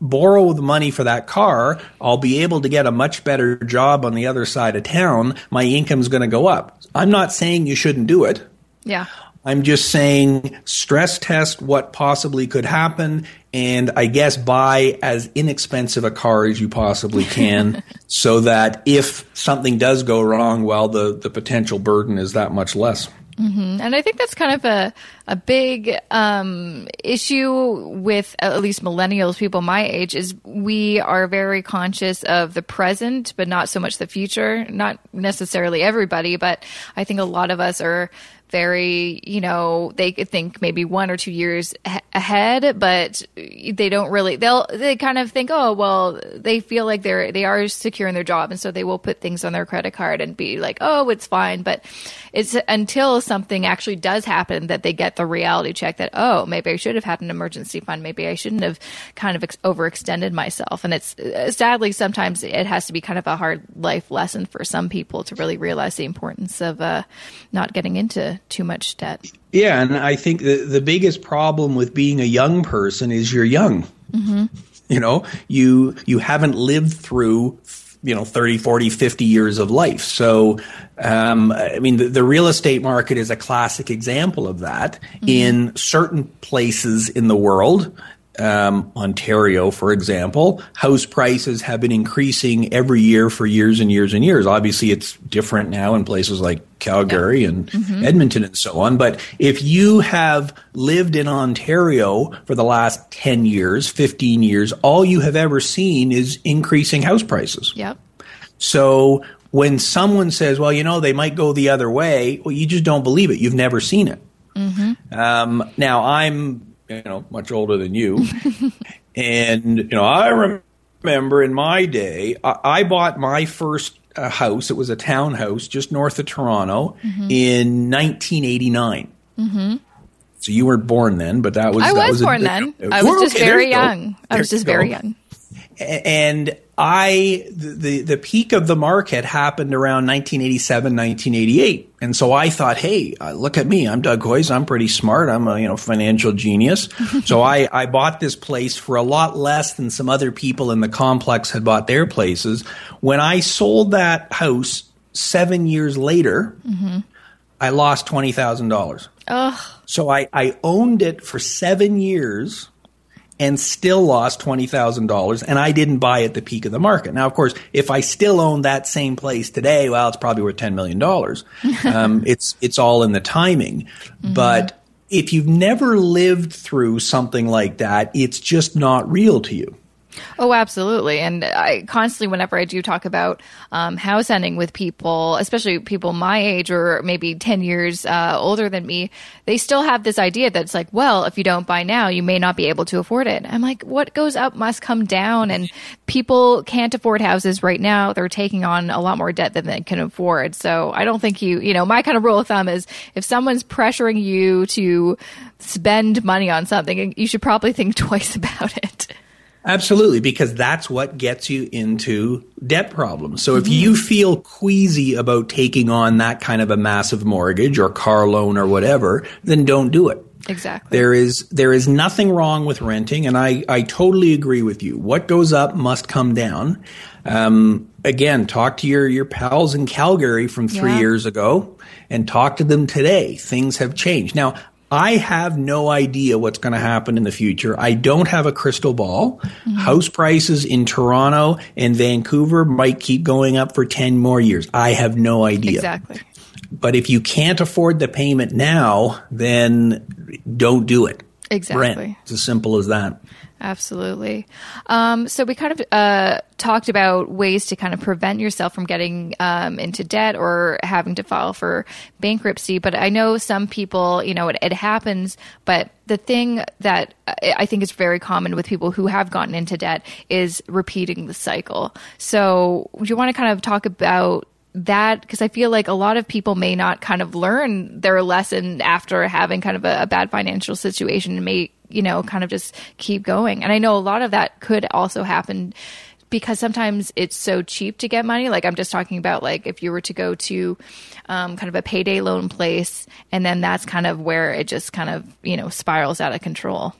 borrow 0.00 0.52
the 0.52 0.62
money 0.62 0.90
for 0.90 1.04
that 1.04 1.26
car, 1.26 1.80
I'll 2.00 2.16
be 2.16 2.42
able 2.42 2.60
to 2.62 2.68
get 2.68 2.86
a 2.86 2.92
much 2.92 3.24
better 3.24 3.56
job 3.56 4.04
on 4.04 4.14
the 4.14 4.26
other 4.26 4.44
side 4.44 4.76
of 4.76 4.82
town. 4.82 5.34
My 5.50 5.64
income's 5.64 6.08
going 6.08 6.22
to 6.22 6.28
go 6.28 6.46
up. 6.46 6.80
I'm 6.94 7.10
not 7.10 7.32
saying 7.32 7.66
you 7.66 7.76
shouldn't 7.76 8.06
do 8.06 8.24
it. 8.24 8.42
Yeah. 8.84 9.06
I'm 9.44 9.62
just 9.62 9.90
saying 9.90 10.56
stress 10.66 11.18
test 11.18 11.62
what 11.62 11.92
possibly 11.92 12.46
could 12.46 12.66
happen 12.66 13.26
and 13.52 13.90
I 13.96 14.06
guess 14.06 14.36
buy 14.36 14.98
as 15.02 15.30
inexpensive 15.34 16.04
a 16.04 16.10
car 16.10 16.44
as 16.44 16.60
you 16.60 16.68
possibly 16.68 17.24
can 17.24 17.82
so 18.06 18.40
that 18.40 18.82
if 18.86 19.28
something 19.34 19.78
does 19.78 20.02
go 20.02 20.20
wrong, 20.20 20.62
well, 20.64 20.88
the, 20.88 21.16
the 21.16 21.30
potential 21.30 21.78
burden 21.78 22.18
is 22.18 22.34
that 22.34 22.52
much 22.52 22.76
less. 22.76 23.08
Mm-hmm. 23.36 23.80
And 23.80 23.96
I 23.96 24.02
think 24.02 24.18
that's 24.18 24.34
kind 24.34 24.52
of 24.52 24.64
a, 24.66 24.92
a 25.26 25.34
big 25.34 25.96
um, 26.10 26.88
issue 27.02 27.88
with 27.88 28.36
at 28.38 28.60
least 28.60 28.84
millennials, 28.84 29.38
people 29.38 29.62
my 29.62 29.86
age, 29.86 30.14
is 30.14 30.34
we 30.44 31.00
are 31.00 31.26
very 31.26 31.62
conscious 31.62 32.22
of 32.24 32.52
the 32.52 32.60
present, 32.60 33.32
but 33.36 33.48
not 33.48 33.70
so 33.70 33.80
much 33.80 33.96
the 33.96 34.06
future. 34.06 34.66
Not 34.68 34.98
necessarily 35.14 35.80
everybody, 35.80 36.36
but 36.36 36.64
I 36.96 37.04
think 37.04 37.18
a 37.18 37.24
lot 37.24 37.50
of 37.50 37.60
us 37.60 37.80
are 37.80 38.10
very, 38.50 39.20
you 39.24 39.40
know, 39.40 39.92
they 39.94 40.12
could 40.12 40.28
think 40.28 40.60
maybe 40.60 40.84
one 40.84 41.10
or 41.10 41.16
two 41.16 41.30
years 41.30 41.74
ahead, 42.12 42.78
but 42.78 43.22
they 43.36 43.88
don't 43.88 44.10
really, 44.10 44.36
they'll, 44.36 44.66
they 44.68 44.96
kind 44.96 45.18
of 45.18 45.30
think, 45.30 45.50
oh, 45.52 45.72
well, 45.72 46.20
they 46.34 46.60
feel 46.60 46.84
like 46.84 47.02
they're, 47.02 47.30
they 47.32 47.44
are 47.44 47.68
secure 47.68 48.08
in 48.08 48.14
their 48.14 48.24
job. 48.24 48.50
And 48.50 48.58
so 48.58 48.70
they 48.70 48.84
will 48.84 48.98
put 48.98 49.20
things 49.20 49.44
on 49.44 49.52
their 49.52 49.66
credit 49.66 49.92
card 49.92 50.20
and 50.20 50.36
be 50.36 50.58
like, 50.58 50.78
oh, 50.80 51.08
it's 51.10 51.26
fine. 51.26 51.62
But 51.62 51.84
it's 52.32 52.56
until 52.68 53.20
something 53.20 53.66
actually 53.66 53.96
does 53.96 54.24
happen 54.24 54.68
that 54.68 54.82
they 54.82 54.92
get 54.92 55.16
the 55.16 55.26
reality 55.26 55.72
check 55.72 55.98
that, 55.98 56.10
oh, 56.14 56.46
maybe 56.46 56.70
I 56.70 56.76
should 56.76 56.96
have 56.96 57.04
had 57.04 57.20
an 57.20 57.30
emergency 57.30 57.80
fund. 57.80 58.02
Maybe 58.02 58.26
I 58.26 58.34
shouldn't 58.34 58.62
have 58.62 58.78
kind 59.14 59.36
of 59.36 59.44
ex- 59.44 59.56
overextended 59.58 60.32
myself. 60.32 60.84
And 60.84 60.94
it's 60.94 61.14
sadly, 61.54 61.92
sometimes 61.92 62.42
it 62.42 62.66
has 62.66 62.86
to 62.86 62.92
be 62.92 63.00
kind 63.00 63.18
of 63.18 63.26
a 63.26 63.36
hard 63.36 63.62
life 63.76 64.10
lesson 64.10 64.46
for 64.46 64.64
some 64.64 64.88
people 64.88 65.24
to 65.24 65.34
really 65.36 65.56
realize 65.56 65.96
the 65.96 66.04
importance 66.04 66.60
of 66.60 66.80
uh, 66.80 67.02
not 67.52 67.72
getting 67.72 67.96
into 67.96 68.39
too 68.48 68.64
much 68.64 68.96
debt. 68.96 69.30
Yeah, 69.52 69.80
and 69.80 69.96
I 69.96 70.16
think 70.16 70.40
the 70.40 70.64
the 70.64 70.80
biggest 70.80 71.22
problem 71.22 71.74
with 71.74 71.94
being 71.94 72.20
a 72.20 72.24
young 72.24 72.62
person 72.62 73.10
is 73.10 73.32
you're 73.32 73.44
young. 73.44 73.84
Mm-hmm. 74.12 74.46
You 74.88 75.00
know, 75.00 75.24
you 75.48 75.96
you 76.06 76.18
haven't 76.18 76.54
lived 76.54 76.94
through 76.94 77.58
you 78.02 78.14
know 78.14 78.24
30 78.24 78.58
40 78.58 78.90
50 78.90 79.24
years 79.26 79.58
of 79.58 79.70
life 79.70 80.00
so 80.00 80.58
um, 80.96 81.52
i 81.52 81.78
mean 81.80 81.98
the, 81.98 82.08
the, 82.08 82.24
real 82.24 82.46
estate 82.46 82.82
market 82.82 83.18
is 83.18 83.30
a 83.30 83.36
classic 83.36 83.90
example 83.90 84.48
of 84.48 84.60
that 84.60 84.98
mm-hmm. 85.02 85.28
in 85.28 85.76
certain 85.76 86.24
places 86.40 87.10
in 87.10 87.28
the 87.28 87.36
world 87.36 87.94
um, 88.40 88.90
Ontario, 88.96 89.70
for 89.70 89.92
example, 89.92 90.62
house 90.74 91.04
prices 91.04 91.62
have 91.62 91.80
been 91.80 91.92
increasing 91.92 92.72
every 92.72 93.00
year 93.00 93.30
for 93.30 93.46
years 93.46 93.80
and 93.80 93.92
years 93.92 94.14
and 94.14 94.24
years. 94.24 94.46
Obviously, 94.46 94.90
it's 94.90 95.16
different 95.18 95.68
now 95.68 95.94
in 95.94 96.04
places 96.04 96.40
like 96.40 96.62
Calgary 96.78 97.44
and 97.44 97.70
mm-hmm. 97.70 98.04
Edmonton 98.04 98.44
and 98.44 98.56
so 98.56 98.80
on. 98.80 98.96
But 98.96 99.20
if 99.38 99.62
you 99.62 100.00
have 100.00 100.54
lived 100.72 101.16
in 101.16 101.28
Ontario 101.28 102.32
for 102.46 102.54
the 102.54 102.64
last 102.64 103.10
10 103.10 103.46
years, 103.46 103.88
15 103.88 104.42
years, 104.42 104.72
all 104.72 105.04
you 105.04 105.20
have 105.20 105.36
ever 105.36 105.60
seen 105.60 106.10
is 106.10 106.38
increasing 106.44 107.02
house 107.02 107.22
prices. 107.22 107.72
Yep. 107.76 107.98
So 108.58 109.24
when 109.50 109.78
someone 109.78 110.30
says, 110.30 110.58
well, 110.58 110.72
you 110.72 110.84
know, 110.84 111.00
they 111.00 111.12
might 111.12 111.34
go 111.34 111.52
the 111.52 111.70
other 111.70 111.90
way, 111.90 112.40
well, 112.44 112.52
you 112.52 112.66
just 112.66 112.84
don't 112.84 113.02
believe 113.02 113.30
it. 113.30 113.38
You've 113.38 113.54
never 113.54 113.80
seen 113.80 114.08
it. 114.08 114.22
Mm-hmm. 114.54 115.18
Um, 115.18 115.70
now, 115.76 116.04
I'm 116.04 116.69
you 116.90 117.02
know, 117.04 117.24
much 117.30 117.52
older 117.52 117.76
than 117.76 117.94
you. 117.94 118.26
and, 119.16 119.78
you 119.78 119.84
know, 119.84 120.04
I 120.04 120.60
remember 121.02 121.42
in 121.42 121.54
my 121.54 121.86
day, 121.86 122.36
I, 122.42 122.58
I 122.64 122.82
bought 122.82 123.18
my 123.18 123.46
first 123.46 123.98
uh, 124.16 124.28
house. 124.28 124.70
It 124.70 124.74
was 124.74 124.90
a 124.90 124.96
townhouse 124.96 125.68
just 125.68 125.92
north 125.92 126.18
of 126.18 126.26
Toronto 126.26 126.96
mm-hmm. 127.02 127.30
in 127.30 127.90
1989. 127.90 129.12
Mm-hmm. 129.38 129.76
So 130.40 130.52
you 130.52 130.66
weren't 130.66 130.86
born 130.86 131.18
then, 131.18 131.42
but 131.42 131.54
that 131.54 131.74
was. 131.74 131.84
I 131.84 131.92
was, 131.92 132.10
was 132.12 132.22
born 132.22 132.40
a, 132.40 132.44
then. 132.44 132.74
I 132.90 133.02
was 133.02 133.20
just 133.20 133.38
very 133.38 133.70
young. 133.70 134.16
I 134.30 134.38
was 134.38 134.48
just 134.48 134.64
very 134.64 134.90
young. 134.90 135.14
And 135.80 136.56
I 136.80 137.46
the 137.50 138.00
the 138.00 138.16
peak 138.16 138.54
of 138.54 138.66
the 138.66 138.74
market 138.74 139.26
happened 139.26 139.74
around 139.74 140.06
1987, 140.06 140.96
1988, 140.96 141.94
and 142.00 142.16
so 142.16 142.32
I 142.32 142.48
thought, 142.48 142.78
hey, 142.78 143.14
uh, 143.20 143.32
look 143.32 143.58
at 143.58 143.66
me, 143.66 143.86
I'm 143.86 144.00
Doug 144.00 144.22
Hoyes, 144.22 144.50
I'm 144.50 144.64
pretty 144.64 144.88
smart, 144.88 145.28
I'm 145.28 145.46
a 145.46 145.60
you 145.60 145.68
know 145.68 145.76
financial 145.76 146.32
genius. 146.32 146.88
so 147.26 147.42
I 147.42 147.68
I 147.70 147.84
bought 147.84 148.18
this 148.18 148.34
place 148.34 148.78
for 148.78 148.96
a 148.96 149.02
lot 149.02 149.36
less 149.36 149.74
than 149.74 149.90
some 149.90 150.08
other 150.08 150.32
people 150.32 150.70
in 150.70 150.80
the 150.80 150.88
complex 150.88 151.50
had 151.50 151.64
bought 151.64 151.86
their 151.86 152.06
places. 152.06 152.66
When 153.00 153.20
I 153.20 153.40
sold 153.40 153.90
that 153.90 154.32
house 154.32 154.84
seven 155.12 155.66
years 155.66 155.98
later, 155.98 156.56
mm-hmm. 156.66 157.00
I 157.60 157.68
lost 157.70 158.06
twenty 158.06 158.32
thousand 158.32 158.68
dollars. 158.70 159.10
So 159.84 160.08
I 160.08 160.28
I 160.32 160.56
owned 160.64 161.02
it 161.02 161.22
for 161.22 161.38
seven 161.38 162.00
years 162.00 162.69
and 163.40 163.58
still 163.58 164.02
lost 164.02 164.38
$20,000 164.40 165.44
and 165.48 165.58
I 165.58 165.72
didn't 165.72 165.98
buy 165.98 166.22
at 166.24 166.34
the 166.34 166.42
peak 166.42 166.66
of 166.66 166.72
the 166.72 166.78
market. 166.78 167.14
Now, 167.14 167.26
of 167.26 167.32
course, 167.32 167.54
if 167.72 167.90
I 167.90 168.00
still 168.00 168.38
own 168.38 168.62
that 168.62 168.86
same 168.86 169.16
place 169.16 169.48
today, 169.48 169.88
well, 169.88 170.08
it's 170.08 170.18
probably 170.18 170.42
worth 170.42 170.56
$10 170.56 170.74
million. 170.74 171.02
um, 171.96 172.22
it's, 172.26 172.54
it's 172.60 172.78
all 172.78 173.02
in 173.02 173.12
the 173.12 173.20
timing. 173.20 173.84
Mm-hmm. 174.22 174.34
But 174.34 174.84
if 175.08 175.32
you've 175.32 175.48
never 175.48 175.98
lived 175.98 176.52
through 176.52 177.00
something 177.00 177.48
like 177.48 177.78
that, 177.78 178.10
it's 178.14 178.38
just 178.38 178.76
not 178.76 179.10
real 179.10 179.40
to 179.40 179.54
you. 179.54 179.74
Oh, 180.38 180.52
absolutely. 180.52 181.20
And 181.20 181.44
I 181.44 181.82
constantly, 181.82 182.30
whenever 182.30 182.58
I 182.58 182.64
do 182.64 182.82
talk 182.82 183.04
about 183.04 183.42
um, 183.72 183.96
house 183.96 184.28
hunting 184.28 184.56
with 184.56 184.72
people, 184.72 185.36
especially 185.36 185.78
people 185.78 186.12
my 186.12 186.38
age 186.38 186.70
or 186.70 187.02
maybe 187.02 187.34
10 187.34 187.62
years 187.62 188.04
uh, 188.06 188.36
older 188.38 188.68
than 188.68 188.86
me, 188.86 189.10
they 189.44 189.56
still 189.56 189.82
have 189.82 190.02
this 190.02 190.18
idea 190.18 190.50
that 190.50 190.62
it's 190.62 190.74
like, 190.74 190.88
well, 190.92 191.24
if 191.24 191.38
you 191.38 191.44
don't 191.44 191.66
buy 191.66 191.82
now, 191.82 192.08
you 192.08 192.22
may 192.22 192.38
not 192.38 192.56
be 192.56 192.66
able 192.66 192.84
to 192.86 192.98
afford 192.98 193.26
it. 193.26 193.44
I'm 193.46 193.62
like, 193.62 193.82
what 193.82 194.14
goes 194.14 194.36
up 194.36 194.54
must 194.54 194.82
come 194.82 195.04
down. 195.04 195.50
And 195.50 195.70
people 196.06 196.62
can't 196.64 196.94
afford 196.94 197.20
houses 197.20 197.62
right 197.62 197.80
now. 197.80 198.12
They're 198.12 198.28
taking 198.28 198.64
on 198.64 198.90
a 198.90 199.00
lot 199.00 199.18
more 199.18 199.32
debt 199.32 199.54
than 199.54 199.66
they 199.66 199.80
can 199.80 200.00
afford. 200.00 200.54
So 200.54 200.90
I 200.92 201.04
don't 201.04 201.20
think 201.20 201.42
you, 201.42 201.60
you 201.60 201.74
know, 201.74 201.86
my 201.86 202.02
kind 202.02 202.16
of 202.16 202.24
rule 202.24 202.38
of 202.38 202.48
thumb 202.48 202.68
is 202.68 202.86
if 203.14 203.24
someone's 203.24 203.62
pressuring 203.62 204.20
you 204.22 204.66
to 204.66 205.16
spend 205.58 206.24
money 206.24 206.50
on 206.50 206.66
something, 206.66 207.14
you 207.16 207.26
should 207.26 207.42
probably 207.42 207.72
think 207.72 207.94
twice 208.00 208.36
about 208.36 208.76
it. 208.76 208.99
Absolutely, 209.64 210.20
because 210.20 210.54
that's 210.54 210.88
what 210.88 211.18
gets 211.18 211.50
you 211.50 211.68
into 211.70 212.44
debt 212.66 212.90
problems. 212.90 213.42
So 213.42 213.56
if 213.56 213.64
mm-hmm. 213.64 213.72
you 213.72 213.96
feel 213.96 214.36
queasy 214.38 215.14
about 215.14 215.48
taking 215.50 215.90
on 215.90 216.16
that 216.18 216.40
kind 216.40 216.62
of 216.62 216.70
a 216.70 216.76
massive 216.76 217.24
mortgage 217.24 217.78
or 217.78 217.90
car 217.90 218.26
loan 218.26 218.56
or 218.56 218.66
whatever, 218.66 219.26
then 219.44 219.64
don't 219.66 219.90
do 219.90 220.08
it. 220.08 220.24
Exactly. 220.48 220.96
There 220.96 221.12
is 221.12 221.46
there 221.50 221.72
is 221.72 221.86
nothing 221.86 222.30
wrong 222.30 222.64
with 222.64 222.80
renting, 222.80 223.26
and 223.26 223.36
I, 223.36 223.62
I 223.68 223.82
totally 223.82 224.32
agree 224.32 224.62
with 224.62 224.82
you. 224.82 224.96
What 224.96 225.28
goes 225.28 225.52
up 225.52 225.74
must 225.74 226.08
come 226.08 226.34
down. 226.34 226.82
Um, 227.26 227.90
again, 228.04 228.46
talk 228.46 228.78
to 228.78 228.86
your 228.86 229.06
your 229.06 229.26
pals 229.26 229.74
in 229.74 229.84
Calgary 229.84 230.48
from 230.48 230.66
three 230.66 230.92
yeah. 230.92 230.98
years 230.98 231.26
ago, 231.26 231.76
and 232.08 232.26
talk 232.26 232.56
to 232.56 232.64
them 232.64 232.86
today. 232.86 233.36
Things 233.36 233.76
have 233.76 233.94
changed. 233.94 234.34
Now, 234.34 234.54
I 234.90 235.12
have 235.12 235.56
no 235.56 235.88
idea 235.88 236.36
what's 236.36 236.58
going 236.58 236.72
to 236.72 236.78
happen 236.78 237.16
in 237.16 237.22
the 237.22 237.30
future. 237.30 237.78
I 237.78 237.94
don't 237.94 238.26
have 238.26 238.46
a 238.46 238.52
crystal 238.52 238.92
ball. 238.92 239.38
Mm-hmm. 239.38 239.74
House 239.76 240.08
prices 240.08 240.64
in 240.64 240.84
Toronto 240.84 241.58
and 241.76 241.94
Vancouver 241.94 242.64
might 242.64 242.98
keep 242.98 243.22
going 243.22 243.56
up 243.56 243.74
for 243.74 243.84
10 243.84 244.18
more 244.18 244.40
years. 244.40 244.68
I 244.74 244.90
have 244.90 245.16
no 245.16 245.44
idea. 245.44 245.76
Exactly. 245.76 246.20
But 246.72 246.96
if 246.96 247.08
you 247.08 247.20
can't 247.20 247.60
afford 247.60 247.98
the 247.98 248.08
payment 248.08 248.52
now, 248.52 249.22
then 249.30 250.42
don't 250.56 250.86
do 250.86 251.06
it. 251.06 251.22
Exactly. 251.50 251.80
Rent. 251.80 252.16
It's 252.22 252.32
as 252.32 252.42
simple 252.42 252.76
as 252.76 252.88
that. 252.88 253.20
Absolutely. 253.60 254.46
Um, 254.86 255.28
so 255.28 255.44
we 255.44 255.54
kind 255.54 255.72
of 255.72 255.82
uh, 255.92 256.40
talked 256.56 256.88
about 256.88 257.30
ways 257.30 257.66
to 257.66 257.76
kind 257.76 257.92
of 257.92 258.00
prevent 258.00 258.40
yourself 258.40 258.74
from 258.74 258.86
getting 258.86 259.34
um, 259.38 259.78
into 259.78 260.02
debt 260.02 260.34
or 260.34 260.78
having 260.82 261.14
to 261.16 261.22
file 261.22 261.52
for 261.52 261.84
bankruptcy. 262.20 262.78
But 262.78 262.94
I 262.94 263.10
know 263.10 263.36
some 263.36 263.66
people, 263.66 264.24
you 264.24 264.32
know, 264.32 264.48
it, 264.48 264.56
it, 264.62 264.72
happens. 264.72 265.36
But 265.66 265.90
the 266.06 266.16
thing 266.16 266.64
that 266.80 267.12
I 267.42 267.66
think 267.66 267.82
is 267.82 267.92
very 267.92 268.18
common 268.18 268.56
with 268.56 268.66
people 268.66 268.92
who 268.92 269.06
have 269.08 269.30
gotten 269.30 269.54
into 269.54 269.76
debt 269.76 270.06
is 270.30 270.62
repeating 270.66 271.26
the 271.26 271.34
cycle. 271.34 271.94
So 272.16 272.88
do 272.96 273.04
you 273.04 273.16
want 273.16 273.28
to 273.28 273.38
kind 273.38 273.52
of 273.52 273.60
talk 273.60 273.84
about 273.84 274.48
that 274.74 275.20
because 275.20 275.42
I 275.42 275.48
feel 275.48 275.70
like 275.70 275.88
a 275.88 275.92
lot 275.92 276.16
of 276.16 276.26
people 276.26 276.54
may 276.54 276.76
not 276.76 277.00
kind 277.00 277.22
of 277.22 277.34
learn 277.34 278.00
their 278.00 278.22
lesson 278.22 278.80
after 278.80 279.26
having 279.26 279.60
kind 279.60 279.76
of 279.76 279.84
a, 279.84 280.02
a, 280.02 280.06
bad 280.06 280.30
financial 280.30 280.76
situation 280.76 281.36
and 281.36 281.44
may, 281.44 281.72
you 281.90 282.02
know, 282.02 282.22
kind 282.22 282.44
of 282.44 282.50
just 282.50 282.74
keep 282.96 283.22
going. 283.22 283.62
And 283.62 283.72
I 283.72 283.78
know 283.78 283.96
a 283.96 283.98
lot 283.98 284.22
of 284.22 284.30
that 284.30 284.60
could 284.60 284.86
also 284.90 285.22
happen 285.22 285.74
because 286.30 286.60
sometimes 286.60 287.12
it's 287.16 287.36
so 287.36 287.60
cheap 287.62 287.98
to 287.98 288.08
get 288.08 288.24
money. 288.24 288.48
Like 288.48 288.64
I'm 288.64 288.76
just 288.76 288.90
talking 288.90 289.18
about 289.18 289.42
like 289.42 289.66
if 289.66 289.82
you 289.82 289.90
were 289.90 290.00
to 290.02 290.12
go 290.12 290.34
to 290.34 290.78
um, 291.28 291.56
kind 291.56 291.68
of 291.68 291.74
a 291.74 291.82
payday 291.82 292.20
loan 292.20 292.48
place 292.48 293.06
and 293.32 293.44
then 293.44 293.60
that's 293.60 293.84
kind 293.84 294.06
of 294.06 294.20
where 294.20 294.52
it 294.52 294.68
just 294.68 294.92
kind 294.92 295.10
of, 295.10 295.26
you 295.42 295.56
know, 295.56 295.68
spirals 295.68 296.20
out 296.20 296.32
of 296.32 296.40
control. 296.40 296.94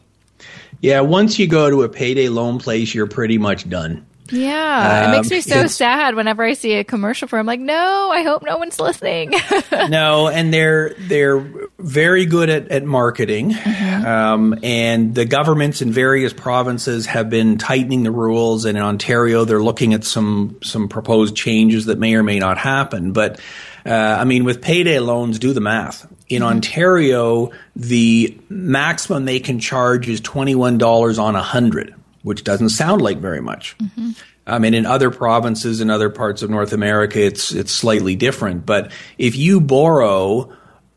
Yeah, 0.80 1.00
once 1.00 1.38
you 1.38 1.46
go 1.46 1.70
to 1.70 1.82
a 1.82 1.88
payday 1.88 2.28
loan 2.28 2.58
place, 2.58 2.94
you're 2.94 3.06
pretty 3.06 3.38
much 3.38 3.68
done. 3.68 4.06
Yeah, 4.30 5.04
um, 5.04 5.08
it 5.08 5.16
makes 5.16 5.30
me 5.30 5.40
so 5.40 5.66
sad 5.66 6.14
whenever 6.14 6.44
I 6.44 6.54
see 6.54 6.74
a 6.74 6.84
commercial 6.84 7.28
for. 7.28 7.38
I'm 7.38 7.46
like, 7.46 7.60
no, 7.60 8.10
I 8.12 8.22
hope 8.22 8.42
no 8.42 8.56
one's 8.58 8.78
listening. 8.78 9.34
no, 9.72 10.28
and 10.28 10.52
they're 10.52 10.94
they're 10.98 11.38
very 11.78 12.26
good 12.26 12.48
at 12.48 12.68
at 12.68 12.84
marketing, 12.84 13.50
mm-hmm. 13.50 14.06
um, 14.06 14.58
and 14.62 15.14
the 15.14 15.24
governments 15.24 15.82
in 15.82 15.92
various 15.92 16.32
provinces 16.32 17.06
have 17.06 17.30
been 17.30 17.58
tightening 17.58 18.02
the 18.02 18.10
rules. 18.10 18.64
And 18.64 18.78
in 18.78 18.84
Ontario, 18.84 19.44
they're 19.44 19.62
looking 19.62 19.94
at 19.94 20.04
some 20.04 20.58
some 20.62 20.88
proposed 20.88 21.36
changes 21.36 21.86
that 21.86 21.98
may 21.98 22.14
or 22.14 22.22
may 22.22 22.38
not 22.38 22.58
happen. 22.58 23.12
But 23.12 23.40
uh, 23.84 23.90
I 23.90 24.24
mean, 24.24 24.44
with 24.44 24.62
payday 24.62 24.98
loans, 24.98 25.38
do 25.38 25.52
the 25.52 25.60
math. 25.60 26.06
In 26.28 26.42
mm-hmm. 26.42 26.50
Ontario, 26.50 27.50
the 27.74 28.38
maximum 28.48 29.24
they 29.24 29.40
can 29.40 29.58
charge 29.58 30.08
is 30.08 30.20
twenty 30.20 30.54
one 30.54 30.78
dollars 30.78 31.18
on 31.18 31.34
a 31.34 31.42
hundred 31.42 31.94
which 32.22 32.44
doesn't 32.44 32.70
sound 32.70 33.02
like 33.02 33.18
very 33.18 33.40
much. 33.40 33.76
Mm-hmm. 33.78 34.10
Um, 34.46 34.64
and 34.64 34.74
in 34.74 34.86
other 34.86 35.10
provinces 35.10 35.80
in 35.80 35.90
other 35.90 36.10
parts 36.10 36.42
of 36.42 36.50
North 36.50 36.72
America, 36.72 37.20
it's 37.20 37.52
it's 37.52 37.72
slightly 37.72 38.16
different. 38.16 38.66
But 38.66 38.90
if 39.18 39.36
you 39.36 39.60
borrow 39.60 40.52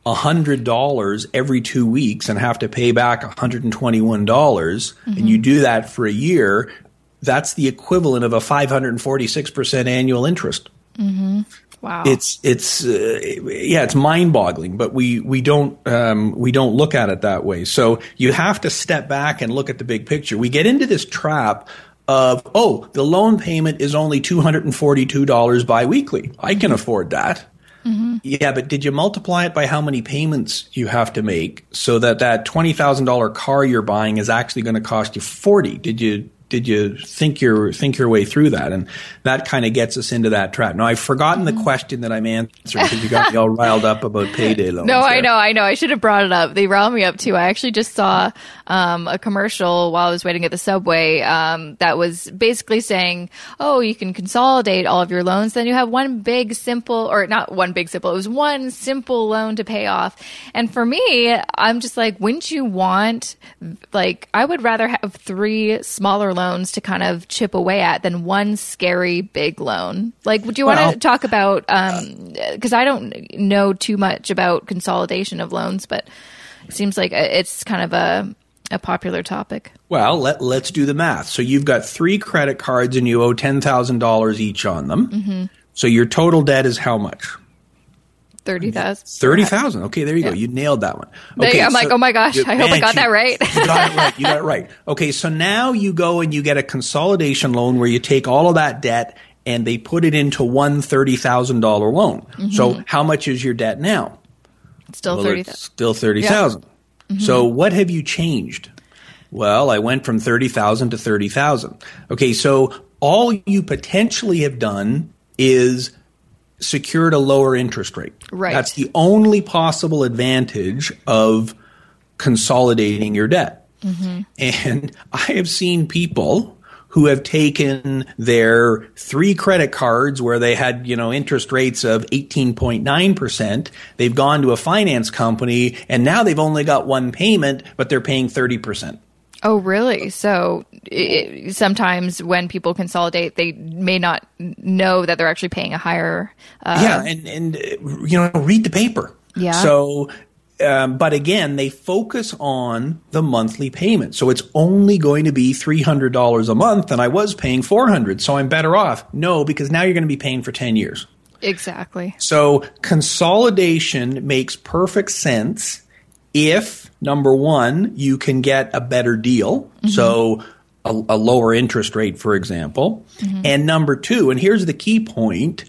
hundred 0.06 0.64
dollars 0.64 1.28
every 1.34 1.62
two 1.62 1.86
weeks 1.86 2.30
and 2.30 2.38
have 2.38 2.60
to 2.60 2.68
pay 2.68 2.92
back 2.92 3.38
hundred 3.38 3.64
and 3.64 3.72
twenty 3.72 4.02
one 4.02 4.26
dollars, 4.26 4.94
mm-hmm. 5.06 5.18
and 5.18 5.30
you 5.30 5.38
do 5.38 5.62
that 5.62 5.90
for 5.90 6.06
a 6.06 6.12
year, 6.12 6.72
that's 7.22 7.54
the 7.54 7.68
equivalent 7.68 8.26
of 8.26 8.34
a 8.34 8.42
five 8.42 8.70
hundred 8.70 8.90
and 8.90 9.02
forty 9.02 9.28
six 9.28 9.50
percent 9.50 9.88
annual 9.88 10.26
interest. 10.26 10.70
Mm-hmm. 10.98 11.42
Wow. 11.84 12.04
It's 12.06 12.40
it's 12.44 12.86
uh, 12.86 13.20
yeah, 13.22 13.84
it's 13.84 13.94
mind-boggling, 13.94 14.78
but 14.78 14.94
we 14.94 15.20
we 15.20 15.42
don't 15.42 15.78
um, 15.86 16.32
we 16.32 16.54
don't 16.54 16.76
look 16.76 16.96
at 16.96 17.10
it 17.10 17.22
that 17.22 17.44
way. 17.44 17.66
So 17.66 18.00
you 18.16 18.32
have 18.32 18.62
to 18.62 18.70
step 18.70 19.10
back 19.10 19.42
and 19.42 19.54
look 19.54 19.70
at 19.70 19.80
the 19.80 19.84
big 19.84 20.06
picture. 20.06 20.38
We 20.38 20.48
get 20.48 20.66
into 20.66 20.86
this 20.88 21.04
trap 21.04 21.68
of 22.08 22.42
oh, 22.56 22.88
the 22.94 23.04
loan 23.04 23.38
payment 23.38 23.82
is 23.82 23.96
only 23.96 24.22
two 24.22 24.40
hundred 24.40 24.64
and 24.64 24.74
forty-two 24.74 25.26
dollars 25.26 25.66
biweekly. 25.66 26.32
I 26.40 26.56
can 26.56 26.72
afford 26.72 27.10
that. 27.10 27.46
Mm-hmm. 27.84 28.20
Yeah, 28.24 28.54
but 28.54 28.70
did 28.70 28.86
you 28.86 28.94
multiply 28.94 29.46
it 29.46 29.54
by 29.54 29.68
how 29.68 29.82
many 29.82 30.02
payments 30.02 30.70
you 30.72 30.88
have 30.88 31.12
to 31.14 31.22
make 31.22 31.66
so 31.72 32.00
that 32.00 32.20
that 32.20 32.46
$20,000 32.46 33.34
car 33.36 33.66
you're 33.66 33.82
buying 33.82 34.20
is 34.20 34.30
actually 34.30 34.62
going 34.62 34.76
to 34.76 34.80
cost 34.82 35.18
you 35.18 35.22
40? 35.22 35.80
Did 35.80 36.00
you 36.00 36.30
did 36.54 36.68
you 36.68 36.96
think 36.96 37.42
your 37.42 37.74
think 37.74 37.98
your 37.98 38.08
way 38.08 38.26
through 38.26 38.52
that? 38.52 38.72
And 38.72 38.88
that 39.24 39.48
kind 39.48 39.66
of 39.66 39.74
gets 39.74 39.98
us 39.98 40.12
into 40.12 40.30
that 40.30 40.54
trap. 40.54 40.76
Now 40.76 40.86
I've 40.86 41.00
forgotten 41.00 41.46
the 41.46 41.64
question 41.64 42.02
that 42.02 42.12
I'm 42.12 42.28
answering 42.28 42.86
because 42.86 43.04
you 43.04 43.10
got 43.10 43.32
me 43.32 43.38
all 43.38 43.50
riled 43.50 43.86
up 43.86 44.04
about 44.04 44.32
payday 44.34 44.70
loans. 44.70 44.86
No, 44.86 45.02
there. 45.02 45.10
I 45.10 45.22
know, 45.22 45.34
I 45.34 45.52
know. 45.54 45.64
I 45.64 45.74
should 45.74 45.90
have 45.90 46.00
brought 46.00 46.26
it 46.26 46.32
up. 46.32 46.54
They 46.54 46.68
riled 46.68 46.94
me 46.94 47.04
up 47.04 47.18
too. 47.18 47.36
I 47.36 47.46
actually 47.50 47.72
just 47.72 47.96
saw 47.96 48.30
um, 48.68 49.08
a 49.08 49.18
commercial 49.18 49.92
while 49.92 50.10
I 50.10 50.12
was 50.12 50.24
waiting 50.24 50.46
at 50.46 50.52
the 50.52 50.60
subway 50.60 51.22
um, 51.22 51.74
that 51.78 51.98
was 51.98 52.30
basically 52.30 52.82
saying, 52.82 53.32
"Oh, 53.60 53.80
you 53.80 53.96
can 53.96 54.14
consolidate 54.14 54.86
all 54.86 55.02
of 55.02 55.10
your 55.10 55.24
loans. 55.24 55.54
Then 55.54 55.66
you 55.66 55.74
have 55.74 55.90
one 55.90 56.20
big 56.20 56.54
simple, 56.54 57.10
or 57.12 57.26
not 57.26 57.52
one 57.52 57.74
big 57.74 57.90
simple. 57.90 58.12
It 58.12 58.14
was 58.14 58.30
one 58.30 58.70
simple 58.70 59.28
loan 59.28 59.56
to 59.56 59.64
pay 59.64 59.88
off." 59.88 60.22
And 60.54 60.72
for 60.72 60.86
me, 60.86 61.36
I'm 61.56 61.80
just 61.80 61.98
like, 61.98 62.20
wouldn't 62.20 62.52
you 62.52 62.64
want 62.64 63.38
like 63.92 64.30
I 64.36 64.46
would 64.46 64.62
rather 64.62 64.88
have 64.88 65.16
three 65.16 65.82
smaller 65.82 66.32
loans 66.32 66.43
loans 66.44 66.72
to 66.74 66.82
kind 66.82 67.04
of 67.04 67.28
chip 67.28 67.54
away 67.54 67.82
at 67.82 68.04
than 68.04 68.26
one 68.26 68.56
scary 68.58 69.22
big 69.22 69.60
loan. 69.60 70.14
Like, 70.26 70.44
do 70.44 70.54
you 70.62 70.66
want 70.66 70.94
to 70.94 71.00
talk 71.00 71.24
about? 71.24 71.66
Because 71.68 72.74
um, 72.74 72.80
I 72.80 72.84
don't 72.84 73.34
know 73.34 73.74
too 73.74 73.98
much 73.98 74.30
about 74.30 74.68
consolidation 74.68 75.40
of 75.40 75.52
loans, 75.52 75.86
but 75.86 76.08
it 76.68 76.74
seems 76.74 76.98
like 76.98 77.12
it's 77.12 77.64
kind 77.64 77.84
of 77.84 77.94
a 77.94 78.36
a 78.72 78.80
popular 78.80 79.22
topic. 79.22 79.72
Well, 79.90 80.18
let, 80.18 80.42
let's 80.42 80.72
do 80.72 80.86
the 80.86 80.94
math. 80.94 81.28
So 81.28 81.42
you've 81.42 81.66
got 81.66 81.86
three 81.86 82.18
credit 82.18 82.58
cards 82.58 82.96
and 82.98 83.08
you 83.08 83.22
owe 83.22 83.34
$10,000 83.34 84.40
each 84.40 84.66
on 84.66 84.88
them. 84.88 85.08
Mm-hmm. 85.10 85.46
So 85.74 85.86
your 85.86 86.06
total 86.06 86.42
debt 86.42 86.66
is 86.66 86.78
how 86.78 86.98
much? 86.98 87.28
Thirty 88.46 88.72
thousand. 88.72 89.08
Thirty 89.08 89.46
thousand. 89.46 89.84
Okay, 89.84 90.04
there 90.04 90.18
you 90.18 90.24
yeah. 90.24 90.30
go. 90.32 90.36
You 90.36 90.48
nailed 90.50 90.82
that 90.82 90.98
one. 90.98 91.08
Okay, 91.40 91.62
I'm 91.62 91.72
so 91.72 91.76
like, 91.76 91.92
oh 91.92 91.98
my 91.98 92.12
gosh, 92.12 92.38
I 92.46 92.56
hope 92.56 92.72
I 92.72 92.80
got 92.82 92.96
you, 92.96 93.02
that 93.02 93.10
right. 93.10 93.40
you 93.40 93.66
got 93.66 93.92
it 93.92 93.96
right. 93.96 94.20
You 94.20 94.26
got 94.26 94.38
it 94.38 94.44
right. 94.44 94.70
Okay, 94.86 95.12
so 95.14 95.30
now 95.30 95.72
you 95.72 95.94
go 95.94 96.20
and 96.20 96.34
you 96.34 96.42
get 96.42 96.58
a 96.58 96.64
consolidation 96.64 97.54
loan 97.54 97.80
where 97.80 97.88
you 97.88 98.00
take 98.00 98.28
all 98.28 98.50
of 98.50 98.56
that 98.56 98.82
debt 98.82 99.18
and 99.46 99.66
they 99.66 99.78
put 99.78 100.04
it 100.04 100.14
into 100.14 100.44
one 100.44 100.82
thirty 100.82 101.16
thousand 101.16 101.62
dollar 101.62 101.90
loan. 101.90 102.22
Mm-hmm. 102.22 102.50
So 102.50 102.84
how 102.86 103.04
much 103.04 103.30
is 103.30 103.42
your 103.42 103.54
debt 103.54 103.80
now? 103.80 104.20
Still 104.92 105.16
well, 105.16 105.26
thirty. 105.26 105.44
Still 105.44 105.94
thirty 105.94 106.22
thousand. 106.22 106.64
Yeah. 106.64 107.16
Mm-hmm. 107.16 107.24
So 107.24 107.46
what 107.46 107.72
have 107.72 107.90
you 107.90 108.04
changed? 108.04 108.72
Well, 109.32 109.70
I 109.70 109.80
went 109.80 110.06
from 110.06 110.20
thirty 110.20 110.50
thousand 110.50 110.92
to 110.92 110.98
thirty 110.98 111.30
thousand. 111.30 111.82
Okay, 112.12 112.34
so 112.34 112.74
all 113.00 113.34
you 113.34 113.64
potentially 113.64 114.40
have 114.40 114.60
done 114.60 115.14
is 115.38 115.92
secured 116.66 117.14
a 117.14 117.20
lower 117.20 117.56
interest 117.56 117.98
rate. 117.98 118.14
Right. 118.32 118.54
That's 118.54 118.74
the 118.74 118.90
only 118.96 119.42
possible 119.42 120.04
advantage 120.04 120.92
of 121.08 121.56
consolidating 122.18 123.16
your 123.16 123.28
debt. 123.28 123.68
Mm-hmm. 123.82 124.22
And 124.38 124.96
I 125.12 125.34
have 125.34 125.50
seen 125.50 125.88
people 125.88 126.58
who 126.94 127.08
have 127.08 127.24
taken 127.24 128.06
their 128.20 128.88
three 128.96 129.34
credit 129.34 129.72
cards 129.72 130.22
where 130.22 130.38
they 130.38 130.54
had, 130.54 130.86
you 130.86 130.96
know, 130.96 131.12
interest 131.12 131.52
rates 131.52 131.84
of 131.84 132.06
18.9%. 132.08 133.68
They've 133.98 134.14
gone 134.14 134.44
to 134.44 134.52
a 134.52 134.58
finance 134.58 135.10
company 135.10 135.76
and 135.90 136.04
now 136.04 136.24
they've 136.24 136.38
only 136.38 136.64
got 136.64 136.86
one 136.86 137.12
payment, 137.12 137.64
but 137.78 137.90
they're 137.90 138.00
paying 138.00 138.28
30%. 138.28 139.00
Oh, 139.42 139.58
really? 139.58 140.12
So 140.12 140.66
it, 140.92 141.56
sometimes 141.56 142.22
when 142.22 142.48
people 142.48 142.74
consolidate, 142.74 143.36
they 143.36 143.52
may 143.54 144.00
not 144.00 144.28
know 144.40 145.06
that 145.06 145.18
they're 145.18 145.28
actually 145.28 145.50
paying 145.50 145.74
a 145.74 145.78
higher. 145.78 146.34
Uh, 146.66 146.80
yeah, 146.82 147.04
and 147.04 147.28
and 147.28 147.56
you 148.10 148.20
know, 148.20 148.32
read 148.34 148.64
the 148.64 148.70
paper. 148.70 149.16
Yeah. 149.36 149.52
So. 149.52 150.10
Um, 150.62 150.98
but 150.98 151.12
again, 151.14 151.58
they 151.58 151.70
focus 151.70 152.34
on 152.40 153.02
the 153.12 153.24
monthly 153.24 153.70
payment. 153.70 154.16
So 154.16 154.30
it's 154.30 154.44
only 154.54 154.98
going 154.98 155.26
to 155.26 155.34
be 155.34 155.52
$300 155.52 156.50
a 156.50 156.56
month 156.56 156.92
and 156.92 157.02
I 157.02 157.10
was 157.10 157.34
paying 157.34 157.64
400. 157.64 158.22
So 158.22 158.38
I'm 158.38 158.48
better 158.48 158.78
off. 158.78 159.04
No, 159.14 159.44
because 159.44 159.72
now 159.72 159.82
you're 159.82 159.96
going 159.96 160.04
to 160.04 160.08
be 160.08 160.16
paying 160.16 160.42
for 160.42 160.54
10 160.54 160.76
years. 160.78 161.08
Exactly. 161.42 162.16
So 162.20 162.64
consolidation 162.82 164.26
makes 164.26 164.56
perfect 164.56 165.12
sense 165.12 165.82
if 166.34 166.90
number 167.00 167.36
one, 167.36 167.94
you 167.96 168.18
can 168.18 168.42
get 168.42 168.72
a 168.74 168.82
better 168.82 169.16
deal. 169.16 169.64
Mm-hmm. 169.64 169.90
So 169.90 170.44
a, 170.86 170.92
a, 171.10 171.18
lower 171.18 171.54
interest 171.54 171.96
rate, 171.96 172.18
for 172.18 172.36
example. 172.36 173.06
Mm-hmm. 173.18 173.42
And 173.46 173.66
number 173.66 173.96
two, 173.96 174.32
and 174.32 174.40
here's 174.40 174.66
the 174.66 174.74
key 174.74 175.00
point, 175.00 175.66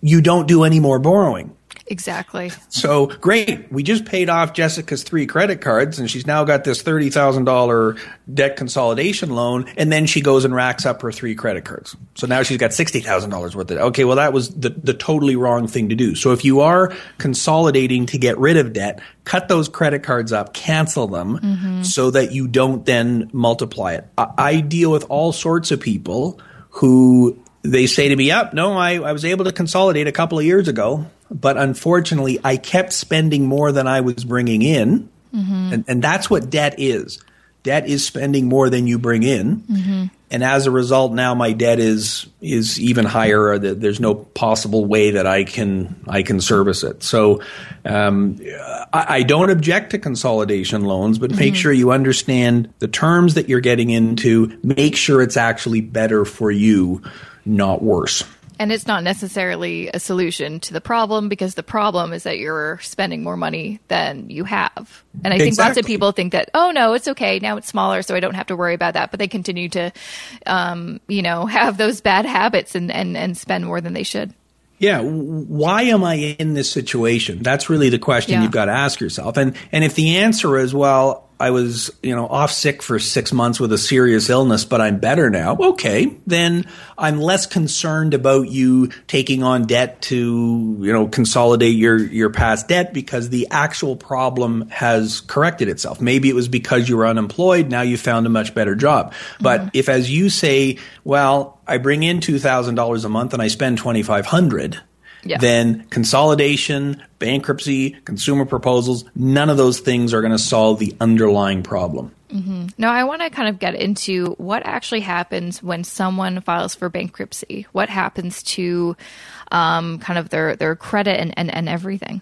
you 0.00 0.20
don't 0.20 0.48
do 0.48 0.64
any 0.64 0.80
more 0.80 0.98
borrowing. 0.98 1.54
Exactly. 1.90 2.52
So 2.68 3.06
great. 3.06 3.70
We 3.72 3.82
just 3.82 4.04
paid 4.04 4.28
off 4.28 4.52
Jessica's 4.52 5.02
three 5.02 5.26
credit 5.26 5.60
cards 5.60 5.98
and 5.98 6.10
she's 6.10 6.26
now 6.26 6.44
got 6.44 6.64
this 6.64 6.82
$30,000 6.82 7.98
debt 8.32 8.56
consolidation 8.56 9.30
loan. 9.30 9.66
And 9.76 9.90
then 9.90 10.06
she 10.06 10.20
goes 10.20 10.44
and 10.44 10.54
racks 10.54 10.84
up 10.84 11.02
her 11.02 11.10
three 11.10 11.34
credit 11.34 11.64
cards. 11.64 11.96
So 12.14 12.26
now 12.26 12.42
she's 12.42 12.58
got 12.58 12.70
$60,000 12.70 13.54
worth 13.54 13.70
of 13.70 13.78
Okay. 13.78 14.04
Well, 14.04 14.16
that 14.16 14.32
was 14.32 14.50
the, 14.50 14.70
the 14.70 14.94
totally 14.94 15.36
wrong 15.36 15.66
thing 15.66 15.88
to 15.88 15.94
do. 15.94 16.14
So 16.14 16.32
if 16.32 16.44
you 16.44 16.60
are 16.60 16.92
consolidating 17.16 18.06
to 18.06 18.18
get 18.18 18.38
rid 18.38 18.56
of 18.56 18.72
debt, 18.72 19.00
cut 19.24 19.48
those 19.48 19.68
credit 19.68 20.02
cards 20.02 20.32
up, 20.32 20.52
cancel 20.52 21.06
them 21.06 21.38
mm-hmm. 21.38 21.82
so 21.82 22.10
that 22.10 22.32
you 22.32 22.48
don't 22.48 22.84
then 22.84 23.30
multiply 23.32 23.94
it. 23.94 24.06
I, 24.18 24.28
I 24.38 24.60
deal 24.60 24.90
with 24.90 25.04
all 25.08 25.32
sorts 25.32 25.70
of 25.70 25.80
people 25.80 26.40
who 26.70 27.38
they 27.62 27.86
say 27.86 28.08
to 28.08 28.16
me, 28.16 28.26
yep, 28.26 28.52
no, 28.52 28.74
I, 28.74 28.94
I 28.94 29.12
was 29.12 29.24
able 29.24 29.44
to 29.44 29.52
consolidate 29.52 30.06
a 30.06 30.12
couple 30.12 30.38
of 30.38 30.44
years 30.44 30.68
ago 30.68 31.06
but 31.30 31.56
unfortunately, 31.56 32.38
I 32.42 32.56
kept 32.56 32.92
spending 32.92 33.46
more 33.46 33.72
than 33.72 33.86
I 33.86 34.00
was 34.00 34.24
bringing 34.24 34.62
in. 34.62 35.08
Mm-hmm. 35.34 35.72
And, 35.72 35.84
and 35.88 36.02
that's 36.02 36.30
what 36.30 36.50
debt 36.50 36.76
is. 36.78 37.22
Debt 37.62 37.86
is 37.86 38.06
spending 38.06 38.46
more 38.46 38.70
than 38.70 38.86
you 38.86 38.98
bring 38.98 39.22
in. 39.22 39.60
Mm-hmm. 39.62 40.04
And 40.30 40.44
as 40.44 40.66
a 40.66 40.70
result, 40.70 41.12
now 41.12 41.34
my 41.34 41.52
debt 41.52 41.80
is 41.80 42.26
is 42.40 42.78
even 42.78 43.04
higher. 43.04 43.58
There's 43.58 43.98
no 43.98 44.14
possible 44.14 44.84
way 44.84 45.12
that 45.12 45.26
I 45.26 45.44
can 45.44 46.02
I 46.06 46.22
can 46.22 46.40
service 46.40 46.84
it. 46.84 47.02
So 47.02 47.42
um, 47.84 48.38
I, 48.92 49.06
I, 49.08 49.22
don't 49.22 49.50
object 49.50 49.90
to 49.92 49.98
consolidation 49.98 50.84
loans, 50.84 51.18
but 51.18 51.30
mm-hmm. 51.30 51.38
make 51.38 51.56
sure 51.56 51.72
you 51.72 51.92
understand 51.92 52.72
the 52.78 52.88
terms 52.88 53.34
that 53.34 53.48
you're 53.48 53.60
getting 53.60 53.88
into. 53.88 54.58
Make 54.62 54.96
sure 54.96 55.22
it's 55.22 55.38
actually 55.38 55.80
better 55.80 56.26
for 56.26 56.50
you, 56.50 57.02
not 57.46 57.82
worse. 57.82 58.22
And 58.58 58.72
it's 58.72 58.86
not 58.86 59.04
necessarily 59.04 59.88
a 59.88 60.00
solution 60.00 60.60
to 60.60 60.72
the 60.72 60.80
problem 60.80 61.28
because 61.28 61.54
the 61.54 61.62
problem 61.62 62.12
is 62.12 62.24
that 62.24 62.38
you're 62.38 62.78
spending 62.80 63.22
more 63.22 63.36
money 63.36 63.80
than 63.88 64.30
you 64.30 64.44
have. 64.44 65.04
And 65.22 65.32
I 65.32 65.38
think 65.38 65.48
exactly. 65.48 65.70
lots 65.70 65.78
of 65.78 65.86
people 65.86 66.12
think 66.12 66.32
that, 66.32 66.50
oh 66.54 66.70
no, 66.70 66.94
it's 66.94 67.08
okay. 67.08 67.38
Now 67.38 67.56
it's 67.56 67.68
smaller, 67.68 68.02
so 68.02 68.14
I 68.14 68.20
don't 68.20 68.34
have 68.34 68.48
to 68.48 68.56
worry 68.56 68.74
about 68.74 68.94
that. 68.94 69.10
But 69.10 69.20
they 69.20 69.28
continue 69.28 69.68
to, 69.70 69.92
um, 70.46 71.00
you 71.06 71.22
know, 71.22 71.46
have 71.58 71.76
those 71.76 72.00
bad 72.00 72.26
habits 72.26 72.74
and, 72.74 72.90
and, 72.90 73.16
and 73.16 73.36
spend 73.36 73.64
more 73.64 73.80
than 73.80 73.92
they 73.92 74.02
should. 74.02 74.34
Yeah, 74.78 75.00
why 75.02 75.82
am 75.82 76.04
I 76.04 76.14
in 76.14 76.54
this 76.54 76.70
situation? 76.70 77.42
That's 77.42 77.68
really 77.68 77.88
the 77.88 77.98
question 77.98 78.34
yeah. 78.34 78.42
you've 78.42 78.52
got 78.52 78.66
to 78.66 78.72
ask 78.72 79.00
yourself. 79.00 79.36
And 79.36 79.56
and 79.72 79.82
if 79.82 79.96
the 79.96 80.18
answer 80.18 80.56
is 80.56 80.72
well, 80.72 81.27
I 81.40 81.50
was, 81.50 81.90
you 82.02 82.14
know, 82.16 82.26
off 82.26 82.50
sick 82.50 82.82
for 82.82 82.98
six 82.98 83.32
months 83.32 83.60
with 83.60 83.72
a 83.72 83.78
serious 83.78 84.28
illness, 84.28 84.64
but 84.64 84.80
I'm 84.80 84.98
better 84.98 85.30
now. 85.30 85.56
Okay, 85.56 86.16
then 86.26 86.66
I'm 86.96 87.20
less 87.20 87.46
concerned 87.46 88.14
about 88.14 88.48
you 88.50 88.88
taking 89.06 89.42
on 89.42 89.66
debt 89.66 90.02
to, 90.02 90.76
you 90.80 90.92
know, 90.92 91.06
consolidate 91.06 91.76
your 91.76 91.96
your 91.96 92.30
past 92.30 92.68
debt 92.68 92.92
because 92.92 93.28
the 93.28 93.46
actual 93.50 93.94
problem 93.94 94.68
has 94.70 95.20
corrected 95.20 95.68
itself. 95.68 96.00
Maybe 96.00 96.28
it 96.28 96.34
was 96.34 96.48
because 96.48 96.88
you 96.88 96.96
were 96.96 97.06
unemployed. 97.06 97.70
Now 97.70 97.82
you 97.82 97.96
found 97.96 98.26
a 98.26 98.30
much 98.30 98.54
better 98.54 98.74
job. 98.74 99.14
But 99.40 99.60
mm-hmm. 99.60 99.68
if, 99.74 99.88
as 99.88 100.10
you 100.10 100.30
say, 100.30 100.78
well, 101.04 101.60
I 101.66 101.78
bring 101.78 102.02
in 102.02 102.20
two 102.20 102.38
thousand 102.38 102.74
dollars 102.74 103.04
a 103.04 103.08
month 103.08 103.32
and 103.32 103.42
I 103.42 103.48
spend 103.48 103.78
twenty 103.78 104.02
five 104.02 104.26
hundred 104.26 104.80
yeah. 105.24 105.38
then 105.38 105.84
consolidation, 105.90 107.02
bankruptcy, 107.18 107.90
consumer 108.04 108.44
proposals, 108.44 109.04
none 109.14 109.50
of 109.50 109.56
those 109.56 109.80
things 109.80 110.14
are 110.14 110.20
going 110.20 110.32
to 110.32 110.38
solve 110.38 110.78
the 110.78 110.94
underlying 111.00 111.62
problem. 111.62 112.14
Mm-hmm. 112.30 112.66
Now, 112.76 112.92
I 112.92 113.04
want 113.04 113.22
to 113.22 113.30
kind 113.30 113.48
of 113.48 113.58
get 113.58 113.74
into 113.74 114.34
what 114.38 114.64
actually 114.66 115.00
happens 115.00 115.62
when 115.62 115.82
someone 115.82 116.40
files 116.42 116.74
for 116.74 116.88
bankruptcy. 116.88 117.66
What 117.72 117.88
happens 117.88 118.42
to 118.44 118.96
um, 119.50 119.98
kind 119.98 120.18
of 120.18 120.28
their, 120.28 120.54
their 120.54 120.76
credit 120.76 121.18
and, 121.18 121.32
and, 121.36 121.52
and 121.52 121.68
everything? 121.68 122.20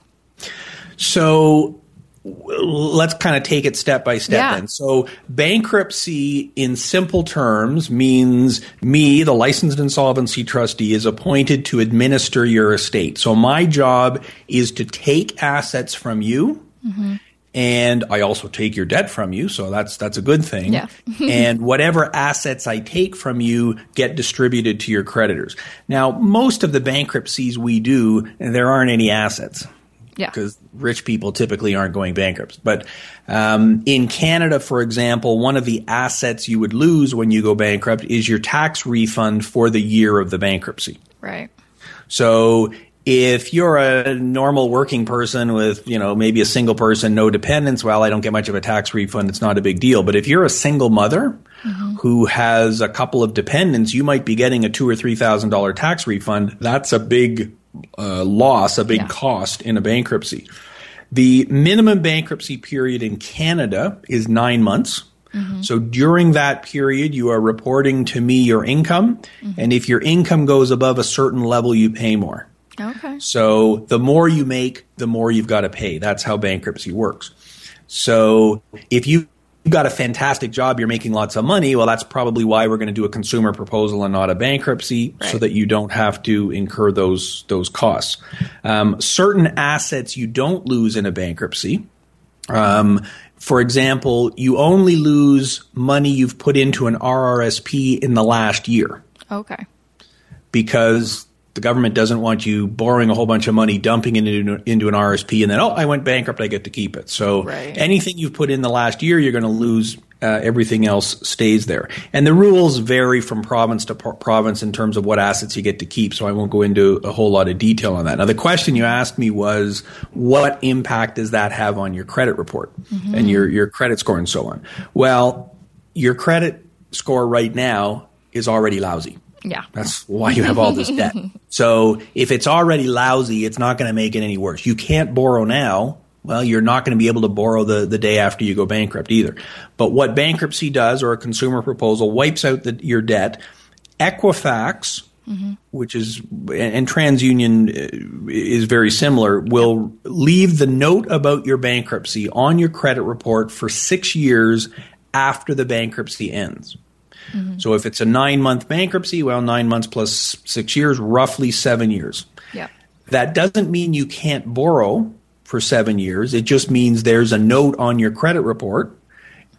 So, 0.96 1.80
let's 2.26 3.14
kind 3.14 3.36
of 3.36 3.42
take 3.42 3.64
it 3.64 3.76
step 3.76 4.04
by 4.04 4.18
step 4.18 4.38
yeah. 4.38 4.54
then. 4.56 4.68
So 4.68 5.08
bankruptcy 5.28 6.50
in 6.56 6.76
simple 6.76 7.22
terms 7.22 7.90
means 7.90 8.62
me, 8.82 9.22
the 9.22 9.34
licensed 9.34 9.78
insolvency 9.78 10.42
trustee, 10.42 10.92
is 10.92 11.06
appointed 11.06 11.64
to 11.66 11.80
administer 11.80 12.44
your 12.44 12.74
estate. 12.74 13.18
So 13.18 13.34
my 13.34 13.64
job 13.66 14.24
is 14.48 14.72
to 14.72 14.84
take 14.84 15.42
assets 15.42 15.94
from 15.94 16.20
you 16.20 16.66
mm-hmm. 16.84 17.14
and 17.54 18.04
I 18.10 18.22
also 18.22 18.48
take 18.48 18.74
your 18.74 18.86
debt 18.86 19.08
from 19.08 19.32
you, 19.32 19.48
so 19.48 19.70
that's 19.70 19.96
that's 19.96 20.16
a 20.16 20.22
good 20.22 20.44
thing. 20.44 20.72
Yeah. 20.72 20.88
and 21.20 21.62
whatever 21.62 22.14
assets 22.14 22.66
I 22.66 22.80
take 22.80 23.14
from 23.14 23.40
you 23.40 23.78
get 23.94 24.16
distributed 24.16 24.80
to 24.80 24.92
your 24.92 25.04
creditors. 25.04 25.56
Now, 25.86 26.10
most 26.10 26.64
of 26.64 26.72
the 26.72 26.80
bankruptcies 26.80 27.56
we 27.56 27.78
do, 27.78 28.28
there 28.38 28.70
aren't 28.70 28.90
any 28.90 29.10
assets. 29.10 29.66
Yeah. 30.16 30.30
Because 30.30 30.58
rich 30.72 31.04
people 31.04 31.32
typically 31.32 31.74
aren't 31.74 31.92
going 31.92 32.14
bankrupt. 32.14 32.60
But 32.64 32.86
um, 33.28 33.82
in 33.86 34.08
Canada, 34.08 34.60
for 34.60 34.80
example, 34.80 35.38
one 35.38 35.56
of 35.56 35.64
the 35.64 35.84
assets 35.86 36.48
you 36.48 36.58
would 36.60 36.72
lose 36.72 37.14
when 37.14 37.30
you 37.30 37.42
go 37.42 37.54
bankrupt 37.54 38.04
is 38.04 38.28
your 38.28 38.38
tax 38.38 38.86
refund 38.86 39.44
for 39.44 39.68
the 39.68 39.80
year 39.80 40.18
of 40.18 40.30
the 40.30 40.38
bankruptcy. 40.38 40.98
Right. 41.20 41.50
So 42.08 42.72
if 43.06 43.54
you're 43.54 43.76
a 43.76 44.14
normal 44.16 44.68
working 44.68 45.04
person 45.06 45.52
with, 45.52 45.86
you 45.86 45.98
know, 45.98 46.16
maybe 46.16 46.40
a 46.40 46.44
single 46.44 46.74
person, 46.74 47.14
no 47.14 47.30
dependents, 47.30 47.84
well, 47.84 48.02
I 48.02 48.10
don't 48.10 48.20
get 48.20 48.32
much 48.32 48.48
of 48.48 48.56
a 48.56 48.60
tax 48.60 48.94
refund. 48.94 49.28
It's 49.28 49.40
not 49.40 49.58
a 49.58 49.60
big 49.60 49.78
deal. 49.78 50.02
But 50.02 50.16
if 50.16 50.26
you're 50.26 50.44
a 50.44 50.50
single 50.50 50.90
mother 50.90 51.38
mm-hmm. 51.62 51.94
who 51.96 52.26
has 52.26 52.80
a 52.80 52.88
couple 52.88 53.22
of 53.22 53.32
dependents, 53.32 53.94
you 53.94 54.02
might 54.02 54.24
be 54.24 54.34
getting 54.34 54.64
a 54.64 54.68
two 54.68 54.88
or 54.88 54.96
three 54.96 55.14
thousand 55.14 55.50
dollar 55.50 55.72
tax 55.72 56.08
refund. 56.08 56.56
That's 56.60 56.92
a 56.92 56.98
big 56.98 57.54
uh, 57.98 58.24
loss, 58.24 58.78
a 58.78 58.84
big 58.84 59.02
yeah. 59.02 59.08
cost 59.08 59.62
in 59.62 59.76
a 59.76 59.80
bankruptcy. 59.80 60.48
The 61.12 61.46
minimum 61.48 62.02
bankruptcy 62.02 62.56
period 62.56 63.02
in 63.02 63.16
Canada 63.16 64.00
is 64.08 64.28
nine 64.28 64.62
months. 64.62 65.04
Mm-hmm. 65.32 65.62
So 65.62 65.78
during 65.78 66.32
that 66.32 66.62
period, 66.62 67.14
you 67.14 67.28
are 67.28 67.40
reporting 67.40 68.04
to 68.06 68.20
me 68.20 68.42
your 68.42 68.64
income. 68.64 69.18
Mm-hmm. 69.42 69.60
And 69.60 69.72
if 69.72 69.88
your 69.88 70.00
income 70.00 70.46
goes 70.46 70.70
above 70.70 70.98
a 70.98 71.04
certain 71.04 71.44
level, 71.44 71.74
you 71.74 71.90
pay 71.90 72.16
more. 72.16 72.48
Okay. 72.80 73.18
So 73.18 73.84
the 73.88 73.98
more 73.98 74.28
you 74.28 74.44
make, 74.44 74.86
the 74.96 75.06
more 75.06 75.30
you've 75.30 75.46
got 75.46 75.62
to 75.62 75.70
pay. 75.70 75.98
That's 75.98 76.22
how 76.22 76.36
bankruptcy 76.36 76.92
works. 76.92 77.32
So 77.86 78.62
if 78.90 79.06
you 79.06 79.28
you've 79.66 79.72
got 79.72 79.84
a 79.84 79.90
fantastic 79.90 80.52
job, 80.52 80.78
you're 80.78 80.86
making 80.86 81.12
lots 81.12 81.34
of 81.34 81.44
money. 81.44 81.74
Well, 81.74 81.86
that's 81.86 82.04
probably 82.04 82.44
why 82.44 82.68
we're 82.68 82.76
going 82.76 82.86
to 82.86 82.92
do 82.92 83.04
a 83.04 83.08
consumer 83.08 83.52
proposal 83.52 84.04
and 84.04 84.12
not 84.12 84.30
a 84.30 84.36
bankruptcy, 84.36 85.16
right. 85.20 85.30
so 85.32 85.38
that 85.38 85.50
you 85.50 85.66
don't 85.66 85.90
have 85.90 86.22
to 86.22 86.52
incur 86.52 86.92
those 86.92 87.44
those 87.48 87.68
costs. 87.68 88.18
Um, 88.62 89.00
certain 89.00 89.48
assets 89.58 90.16
you 90.16 90.28
don't 90.28 90.66
lose 90.66 90.94
in 90.94 91.04
a 91.04 91.10
bankruptcy. 91.10 91.84
Um, 92.48 93.04
for 93.34 93.60
example, 93.60 94.32
you 94.36 94.58
only 94.58 94.94
lose 94.94 95.64
money 95.74 96.10
you've 96.10 96.38
put 96.38 96.56
into 96.56 96.86
an 96.86 96.94
RRSP 96.94 97.98
in 97.98 98.14
the 98.14 98.22
last 98.22 98.68
year. 98.68 99.02
Okay. 99.32 99.66
Because 100.52 101.25
the 101.56 101.60
government 101.60 101.94
doesn't 101.94 102.20
want 102.20 102.46
you 102.46 102.68
borrowing 102.68 103.10
a 103.10 103.14
whole 103.14 103.26
bunch 103.26 103.48
of 103.48 103.54
money, 103.54 103.78
dumping 103.78 104.14
it 104.14 104.26
into, 104.26 104.62
into 104.70 104.86
an 104.86 104.94
RSP, 104.94 105.42
and 105.42 105.50
then, 105.50 105.58
oh, 105.58 105.70
I 105.70 105.86
went 105.86 106.04
bankrupt, 106.04 106.40
I 106.40 106.46
get 106.46 106.64
to 106.64 106.70
keep 106.70 106.96
it. 106.96 107.08
So 107.08 107.42
right. 107.42 107.76
anything 107.76 108.18
you've 108.18 108.34
put 108.34 108.50
in 108.50 108.62
the 108.62 108.68
last 108.68 109.02
year, 109.02 109.18
you're 109.18 109.32
going 109.32 109.42
to 109.42 109.48
lose. 109.48 109.98
Uh, 110.22 110.40
everything 110.42 110.86
else 110.86 111.28
stays 111.28 111.66
there. 111.66 111.90
And 112.10 112.26
the 112.26 112.32
rules 112.32 112.78
vary 112.78 113.20
from 113.20 113.42
province 113.42 113.84
to 113.84 113.94
pro- 113.94 114.14
province 114.14 114.62
in 114.62 114.72
terms 114.72 114.96
of 114.96 115.04
what 115.04 115.18
assets 115.18 115.54
you 115.56 115.62
get 115.62 115.80
to 115.80 115.86
keep. 115.86 116.14
So 116.14 116.26
I 116.26 116.32
won't 116.32 116.50
go 116.50 116.62
into 116.62 117.02
a 117.04 117.12
whole 117.12 117.30
lot 117.30 117.48
of 117.48 117.58
detail 117.58 117.96
on 117.96 118.06
that. 118.06 118.16
Now, 118.16 118.24
the 118.24 118.34
question 118.34 118.76
you 118.76 118.84
asked 118.86 119.18
me 119.18 119.28
was, 119.28 119.80
what 120.14 120.58
impact 120.62 121.16
does 121.16 121.32
that 121.32 121.52
have 121.52 121.76
on 121.76 121.92
your 121.92 122.06
credit 122.06 122.38
report 122.38 122.72
mm-hmm. 122.84 123.14
and 123.14 123.28
your, 123.28 123.46
your 123.46 123.66
credit 123.66 123.98
score 123.98 124.16
and 124.16 124.26
so 124.26 124.46
on? 124.46 124.62
Well, 124.94 125.54
your 125.92 126.14
credit 126.14 126.64
score 126.92 127.28
right 127.28 127.54
now 127.54 128.08
is 128.32 128.48
already 128.48 128.80
lousy. 128.80 129.18
Yeah. 129.46 129.64
That's 129.72 130.08
why 130.08 130.32
you 130.32 130.42
have 130.42 130.58
all 130.58 130.72
this 130.72 130.88
debt. 130.88 131.14
so 131.48 132.00
if 132.14 132.32
it's 132.32 132.48
already 132.48 132.88
lousy, 132.88 133.44
it's 133.44 133.58
not 133.58 133.78
going 133.78 133.88
to 133.88 133.94
make 133.94 134.16
it 134.16 134.22
any 134.22 134.36
worse. 134.36 134.66
You 134.66 134.74
can't 134.74 135.14
borrow 135.14 135.44
now. 135.44 135.98
Well, 136.24 136.42
you're 136.42 136.60
not 136.60 136.84
going 136.84 136.98
to 136.98 137.00
be 137.00 137.06
able 137.06 137.22
to 137.22 137.28
borrow 137.28 137.62
the, 137.62 137.86
the 137.86 137.98
day 137.98 138.18
after 138.18 138.44
you 138.44 138.56
go 138.56 138.66
bankrupt 138.66 139.12
either. 139.12 139.36
But 139.76 139.92
what 139.92 140.16
bankruptcy 140.16 140.70
does 140.70 141.04
or 141.04 141.12
a 141.12 141.16
consumer 141.16 141.62
proposal 141.62 142.10
wipes 142.10 142.44
out 142.44 142.64
the, 142.64 142.72
your 142.82 143.00
debt. 143.00 143.40
Equifax, 144.00 145.04
mm-hmm. 145.28 145.52
which 145.70 145.94
is, 145.94 146.18
and 146.18 146.88
TransUnion 146.88 147.68
uh, 147.68 148.28
is 148.28 148.64
very 148.64 148.90
similar, 148.90 149.38
will 149.38 149.92
leave 150.02 150.58
the 150.58 150.66
note 150.66 151.08
about 151.08 151.46
your 151.46 151.58
bankruptcy 151.58 152.28
on 152.28 152.58
your 152.58 152.70
credit 152.70 153.02
report 153.02 153.52
for 153.52 153.68
six 153.68 154.16
years 154.16 154.68
after 155.14 155.54
the 155.54 155.64
bankruptcy 155.64 156.32
ends. 156.32 156.76
Mm-hmm. 157.32 157.58
So 157.58 157.74
if 157.74 157.86
it's 157.86 158.00
a 158.00 158.04
nine 158.04 158.40
month 158.40 158.68
bankruptcy, 158.68 159.22
well, 159.22 159.42
nine 159.42 159.68
months 159.68 159.86
plus 159.86 160.36
six 160.44 160.76
years, 160.76 160.98
roughly 160.98 161.50
seven 161.50 161.90
years. 161.90 162.26
Yeah. 162.52 162.68
That 163.08 163.34
doesn't 163.34 163.70
mean 163.70 163.94
you 163.94 164.06
can't 164.06 164.52
borrow 164.52 165.12
for 165.44 165.60
seven 165.60 165.98
years. 165.98 166.34
It 166.34 166.44
just 166.44 166.70
means 166.70 167.02
there's 167.02 167.32
a 167.32 167.38
note 167.38 167.78
on 167.78 167.98
your 167.98 168.10
credit 168.10 168.42
report. 168.42 168.96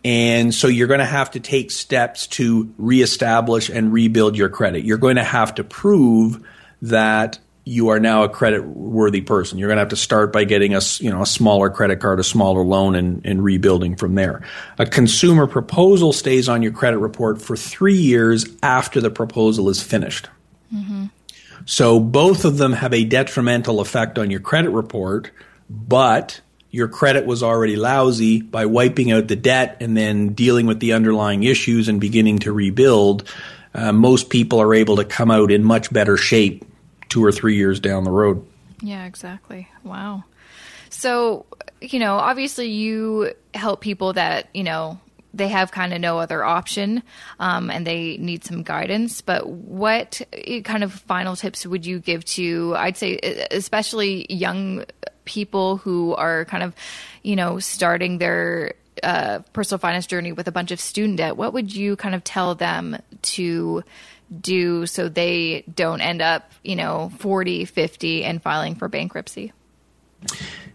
And 0.04 0.54
so 0.54 0.68
you're 0.68 0.88
going 0.88 1.00
to 1.00 1.06
have 1.06 1.32
to 1.32 1.40
take 1.40 1.72
steps 1.72 2.28
to 2.28 2.74
reestablish 2.78 3.70
and 3.70 3.92
rebuild 3.92 4.38
your 4.38 4.50
credit. 4.50 4.86
You're 4.86 4.98
going 4.98 5.16
to 5.16 5.24
have 5.24 5.56
to 5.56 5.64
prove 5.64 6.46
that 6.82 7.40
you 7.68 7.90
are 7.90 8.00
now 8.00 8.24
a 8.24 8.30
credit 8.30 8.66
worthy 8.66 9.22
person. 9.22 9.58
You're 9.58 9.68
going 9.68 9.76
to 9.76 9.82
have 9.82 9.90
to 9.90 9.98
start 9.98 10.32
by 10.32 10.46
getting 10.46 10.74
a, 10.74 10.80
you 11.00 11.10
know, 11.12 11.22
a 11.22 11.26
smaller 11.26 11.70
credit 11.70 12.00
card, 12.00 12.20
a 12.20 12.24
smaller 12.24 12.64
loan, 12.64 12.96
and, 12.96 13.22
and 13.26 13.44
rebuilding 13.44 13.96
from 13.96 14.16
there. 14.16 14.42
A 14.78 14.86
consumer 14.86 15.48
proposal 15.48 16.14
stays 16.14 16.48
on 16.48 16.64
your 16.64 16.72
credit 16.72 17.00
report 17.00 17.42
for 17.42 17.58
three 17.58 17.98
years 17.98 18.46
after 18.64 19.02
the 19.02 19.12
proposal 19.12 19.70
is 19.70 19.84
finished. 19.84 20.30
Mm-hmm. 20.74 21.08
So 21.66 22.00
both 22.00 22.46
of 22.46 22.58
them 22.58 22.72
have 22.72 22.94
a 22.94 23.04
detrimental 23.04 23.82
effect 23.82 24.18
on 24.18 24.32
your 24.32 24.40
credit 24.40 24.70
report, 24.70 25.32
but 25.70 26.40
your 26.72 26.88
credit 26.88 27.26
was 27.26 27.44
already 27.44 27.76
lousy 27.76 28.42
by 28.42 28.66
wiping 28.66 29.12
out 29.12 29.28
the 29.28 29.36
debt 29.36 29.78
and 29.82 29.98
then 29.98 30.30
dealing 30.30 30.68
with 30.68 30.80
the 30.80 30.94
underlying 30.94 31.44
issues 31.44 31.90
and 31.90 32.00
beginning 32.00 32.40
to 32.40 32.54
rebuild. 32.54 33.30
Uh, 33.74 33.92
most 33.92 34.30
people 34.30 34.62
are 34.62 34.74
able 34.74 34.96
to 34.96 35.04
come 35.04 35.30
out 35.30 35.52
in 35.52 35.64
much 35.64 35.92
better 35.92 36.16
shape 36.16 36.64
two 37.10 37.24
or 37.24 37.32
three 37.32 37.56
years 37.56 37.80
down 37.80 38.04
the 38.04 38.12
road. 38.12 38.46
Yeah, 38.82 39.06
exactly. 39.06 39.68
Wow. 39.84 40.24
So, 40.90 41.46
you 41.82 42.00
know, 42.00 42.16
obviously 42.16 42.70
you 42.70 43.34
help 43.54 43.82
people 43.82 44.14
that, 44.14 44.50
you 44.54 44.64
know, 44.64 45.00
they 45.34 45.48
have 45.50 45.72
kind 45.72 45.94
of 45.94 46.02
no 46.02 46.20
other 46.20 46.44
option 46.44 47.04
um, 47.40 47.70
and 47.70 47.86
they 47.86 48.18
need 48.18 48.44
some 48.44 48.64
guidance. 48.64 49.22
But 49.22 49.48
what 49.48 50.22
kind 50.64 50.84
of 50.84 50.94
final 50.94 51.36
tips 51.36 51.66
would 51.66 51.86
you 51.86 52.00
give 52.00 52.26
to, 52.26 52.76
I'd 52.76 52.98
say, 52.98 53.48
especially 53.52 54.26
young 54.30 54.86
people 55.26 55.78
who 55.78 56.16
are 56.16 56.46
kind 56.46 56.64
of, 56.64 56.74
you 57.24 57.36
know, 57.36 57.60
starting 57.60 58.18
their 58.18 58.74
uh, 59.04 59.40
personal 59.54 59.80
finance 59.80 60.08
journey 60.08 60.32
with 60.32 60.48
a 60.48 60.52
bunch 60.52 60.72
of 60.72 60.80
student 60.80 61.18
debt? 61.18 61.38
What 61.38 61.54
would 61.54 61.76
you 61.76 61.96
kind 61.96 62.16
of 62.16 62.24
tell 62.24 62.56
them 62.56 62.98
to 63.24 63.84
do 64.42 64.86
so 64.86 65.08
they 65.08 65.64
don't 65.74 66.02
end 66.02 66.22
up, 66.22 66.52
you 66.64 66.76
know, 66.76 67.12
40, 67.20 67.66
50 67.66 68.24
and 68.24 68.42
filing 68.42 68.76
for 68.76 68.88
bankruptcy? 68.88 69.54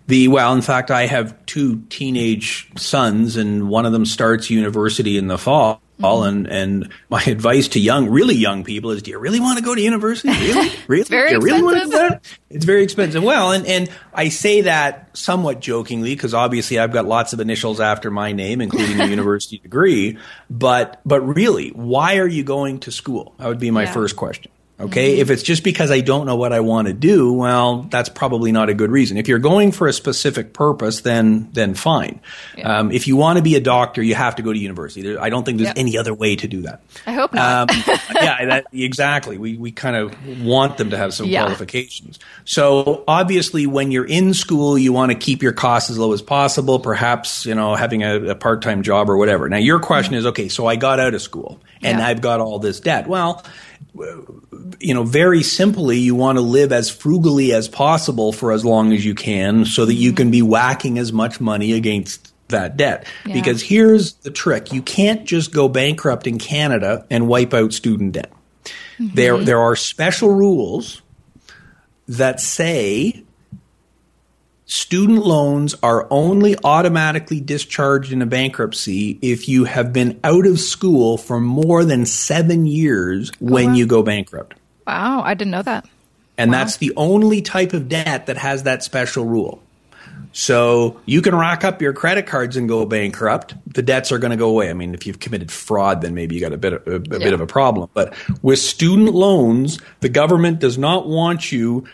The 0.07 0.29
well, 0.29 0.53
in 0.53 0.63
fact, 0.63 0.91
I 0.91 1.07
have 1.07 1.45
two 1.47 1.81
teenage 1.89 2.71
sons, 2.77 3.37
and 3.37 3.69
one 3.69 3.87
of 3.87 3.93
them 3.93 4.07
starts 4.07 4.51
university 4.51 5.19
in 5.19 5.27
the 5.27 5.39
fall. 5.39 5.82
Mm-hmm. 6.01 6.29
And 6.29 6.47
and 6.49 6.93
my 7.09 7.23
advice 7.27 7.69
to 7.69 7.81
young, 7.81 8.09
really 8.09 8.35
young 8.35 8.65
people 8.65 8.91
is: 8.91 9.03
Do 9.03 9.11
you 9.11 9.19
really 9.19 9.41
want 9.41 9.59
to 9.59 9.65
go 9.65 9.75
to 9.75 9.81
university? 9.81 10.31
Really, 10.31 10.71
really? 10.89 11.01
it's 11.01 11.11
very 11.11 11.29
do 11.29 11.35
you 11.35 11.39
expensive. 11.39 11.43
really 11.43 11.63
want 11.63 11.79
to 11.79 11.85
do 11.85 11.91
that? 11.91 12.39
It's 12.51 12.65
very 12.65 12.83
expensive. 12.83 13.23
Well, 13.23 13.53
and 13.53 13.67
and 13.67 13.91
I 14.13 14.29
say 14.29 14.63
that 14.63 15.17
somewhat 15.17 15.61
jokingly 15.61 16.15
because 16.15 16.35
obviously 16.35 16.79
I've 16.79 16.93
got 16.93 17.07
lots 17.07 17.33
of 17.33 17.41
initials 17.41 17.81
after 17.81 18.11
my 18.11 18.33
name, 18.33 18.61
including 18.61 19.01
a 19.01 19.07
university 19.09 19.59
degree. 19.59 20.19
But 20.51 21.01
but 21.05 21.21
really, 21.21 21.71
why 21.71 22.19
are 22.19 22.29
you 22.29 22.43
going 22.43 22.81
to 22.81 22.93
school? 22.93 23.35
That 23.39 23.49
would 23.49 23.61
be 23.61 23.71
my 23.71 23.85
yeah. 23.85 23.93
first 23.93 24.17
question. 24.17 24.51
Okay. 24.83 25.21
If 25.21 25.31
it's 25.31 25.43
just 25.43 25.63
because 25.63 25.91
I 25.93 26.01
don't 26.01 26.27
know 26.27 26.35
what 26.35 26.53
I 26.53 26.61
want 26.61 26.89
to 26.89 26.95
do, 26.95 27.33
well, 27.33 27.83
that's 27.83 28.09
probably 28.09 28.51
not 28.51 28.69
a 28.69 28.75
good 28.75 28.91
reason. 28.91 29.17
If 29.17 29.29
you're 29.29 29.39
going 29.39 29.71
for 29.71 29.87
a 29.87 29.93
specific 29.93 30.53
purpose, 30.53 31.03
then, 31.03 31.49
then 31.53 31.75
fine. 31.75 32.21
Yeah. 32.57 32.79
Um, 32.79 32.91
if 32.91 33.07
you 33.07 33.17
want 33.17 33.37
to 33.37 33.43
be 33.43 33.55
a 33.55 33.61
doctor, 33.61 34.03
you 34.03 34.17
have 34.17 34.37
to 34.37 34.43
go 34.43 34.53
to 34.53 34.59
university. 34.59 35.03
There, 35.03 35.23
I 35.23 35.31
don't 35.31 35.45
think 35.45 35.59
there's 35.59 35.69
yep. 35.69 35.79
any 35.79 35.97
other 35.97 36.13
way 36.13 36.35
to 36.35 36.49
do 36.49 36.63
that. 36.63 36.83
I 37.07 37.13
hope 37.13 37.33
not. 37.33 37.71
Um, 37.71 37.77
yeah, 38.15 38.45
that, 38.45 38.67
exactly. 38.73 39.39
We, 39.39 39.57
we 39.57 39.71
kind 39.71 39.95
of 39.95 40.43
want 40.43 40.79
them 40.79 40.91
to 40.91 40.97
have 40.97 41.15
some 41.15 41.27
yeah. 41.27 41.43
qualifications. 41.43 42.19
So 42.45 43.05
obviously 43.07 43.67
when 43.69 43.93
you're 43.93 44.05
in 44.05 44.35
school, 44.35 44.77
you 44.77 44.93
want 44.93 45.13
to 45.13 45.19
keep 45.19 45.43
your 45.43 45.53
costs 45.53 45.91
as 45.91 45.99
low 45.99 46.13
as 46.13 46.23
possible, 46.23 46.81
perhaps, 46.81 47.47
you 47.47 47.55
know, 47.55 47.77
having 47.77 48.03
a, 48.03 48.31
a 48.31 48.35
part-time 48.35 48.83
job 48.83 49.09
or 49.09 49.17
whatever. 49.17 49.49
Now 49.49 49.59
your 49.59 49.79
question 49.79 50.15
mm-hmm. 50.15 50.19
is, 50.19 50.27
okay, 50.27 50.49
so 50.49 50.67
I 50.67 50.75
got 50.75 50.99
out 50.99 51.15
of 51.15 51.23
school 51.23 51.61
and 51.83 51.99
yeah. 51.99 52.07
I've 52.07 52.21
got 52.21 52.41
all 52.41 52.59
this 52.59 52.81
debt. 52.81 53.07
Well, 53.07 53.45
you 53.95 54.95
know, 54.95 55.05
very 55.05 55.43
simply, 55.43 55.99
you 55.99 56.15
want 56.15 56.39
to 56.39 56.43
live 56.43 56.73
as 56.73 56.91
frugally 56.91 57.53
as 57.53 57.69
possible 57.69 58.33
for 58.33 58.53
as 58.53 58.65
long 58.65 58.93
as 58.93 59.05
you 59.05 59.15
can 59.15 59.65
so 59.65 59.85
that 59.85 59.95
you 59.95 60.13
can 60.13 60.31
be 60.31 60.43
whacking 60.43 60.99
as 60.99 61.13
much 61.13 61.41
money 61.41 61.73
against 61.73 62.33
that 62.49 62.77
debt. 62.77 63.07
Yeah. 63.27 63.35
Because 63.35 63.63
here's 63.63 64.15
the 64.15 64.31
trick. 64.31 64.73
You 64.73 64.83
can't 64.83 65.25
just 65.25 65.53
go 65.53 65.69
bankrupt 65.69 66.27
in 66.27 66.39
Canada 66.39 67.07
and 67.11 67.29
wipe 67.29 67.53
out 67.53 67.73
student 67.73 68.13
debt. 68.13 68.33
Mm-hmm. 68.99 69.15
There, 69.15 69.39
there 69.39 69.61
are 69.61 69.77
special 69.77 70.31
rules 70.31 71.03
that 72.09 72.41
say 72.41 73.25
student 74.67 75.25
loans 75.25 75.75
are 75.83 76.07
only 76.11 76.57
automatically 76.65 77.41
discharged 77.41 78.13
in 78.13 78.23
a 78.23 78.27
bankruptcy 78.27 79.19
if 79.23 79.49
you 79.49 79.65
have 79.65 79.93
been 79.93 80.19
out 80.25 80.47
of 80.47 80.61
school 80.61 81.17
for 81.17 81.41
more 81.41 81.85
than 81.85 82.07
seven 82.07 82.67
years 82.67 83.31
oh, 83.35 83.37
when 83.41 83.69
wow. 83.69 83.75
you 83.75 83.87
go 83.87 84.03
bankrupt. 84.03 84.55
Wow, 84.87 85.23
I 85.23 85.35
didn't 85.35 85.53
know 85.53 85.63
that. 85.63 85.89
And 86.39 86.51
Wow. 86.51 86.59
that's 86.59 86.79
the 86.79 86.93
only 86.97 87.43
type 87.43 87.73
of 87.73 87.89
debt 87.89 88.27
that 88.27 88.39
has 88.39 88.63
that 88.65 88.83
special 88.83 89.25
rule. 89.25 89.63
So 90.33 90.99
you 91.05 91.21
can 91.21 91.35
rack 91.35 91.63
up 91.63 91.83
your 91.83 91.93
credit 91.93 92.27
cards 92.27 92.57
and 92.57 92.67
go 92.69 92.87
bankrupt. 92.87 93.55
The 93.67 93.83
debts 93.83 94.11
are 94.13 94.19
going 94.19 94.31
to 94.31 94.37
go 94.37 94.49
away. 94.49 94.71
I 94.71 94.73
mean, 94.73 94.95
if 94.95 95.07
you've 95.07 95.21
committed 95.21 95.53
fraud, 95.53 96.01
then 96.01 96.15
maybe 96.15 96.35
you 96.35 96.41
got 96.41 96.55
a 96.55 96.59
bit 96.59 96.73
of, 96.73 96.87
a, 96.87 96.95
a 96.95 97.01
bit 97.01 97.35
of 97.35 97.41
a 97.43 97.47
problem. 97.47 97.91
But 97.93 98.15
with 98.41 98.59
student 98.59 99.15
loans, 99.15 99.79
the 100.01 100.09
government 100.09 100.59
does 100.59 100.79
not 100.79 101.07
want 101.07 101.53
you 101.53 101.87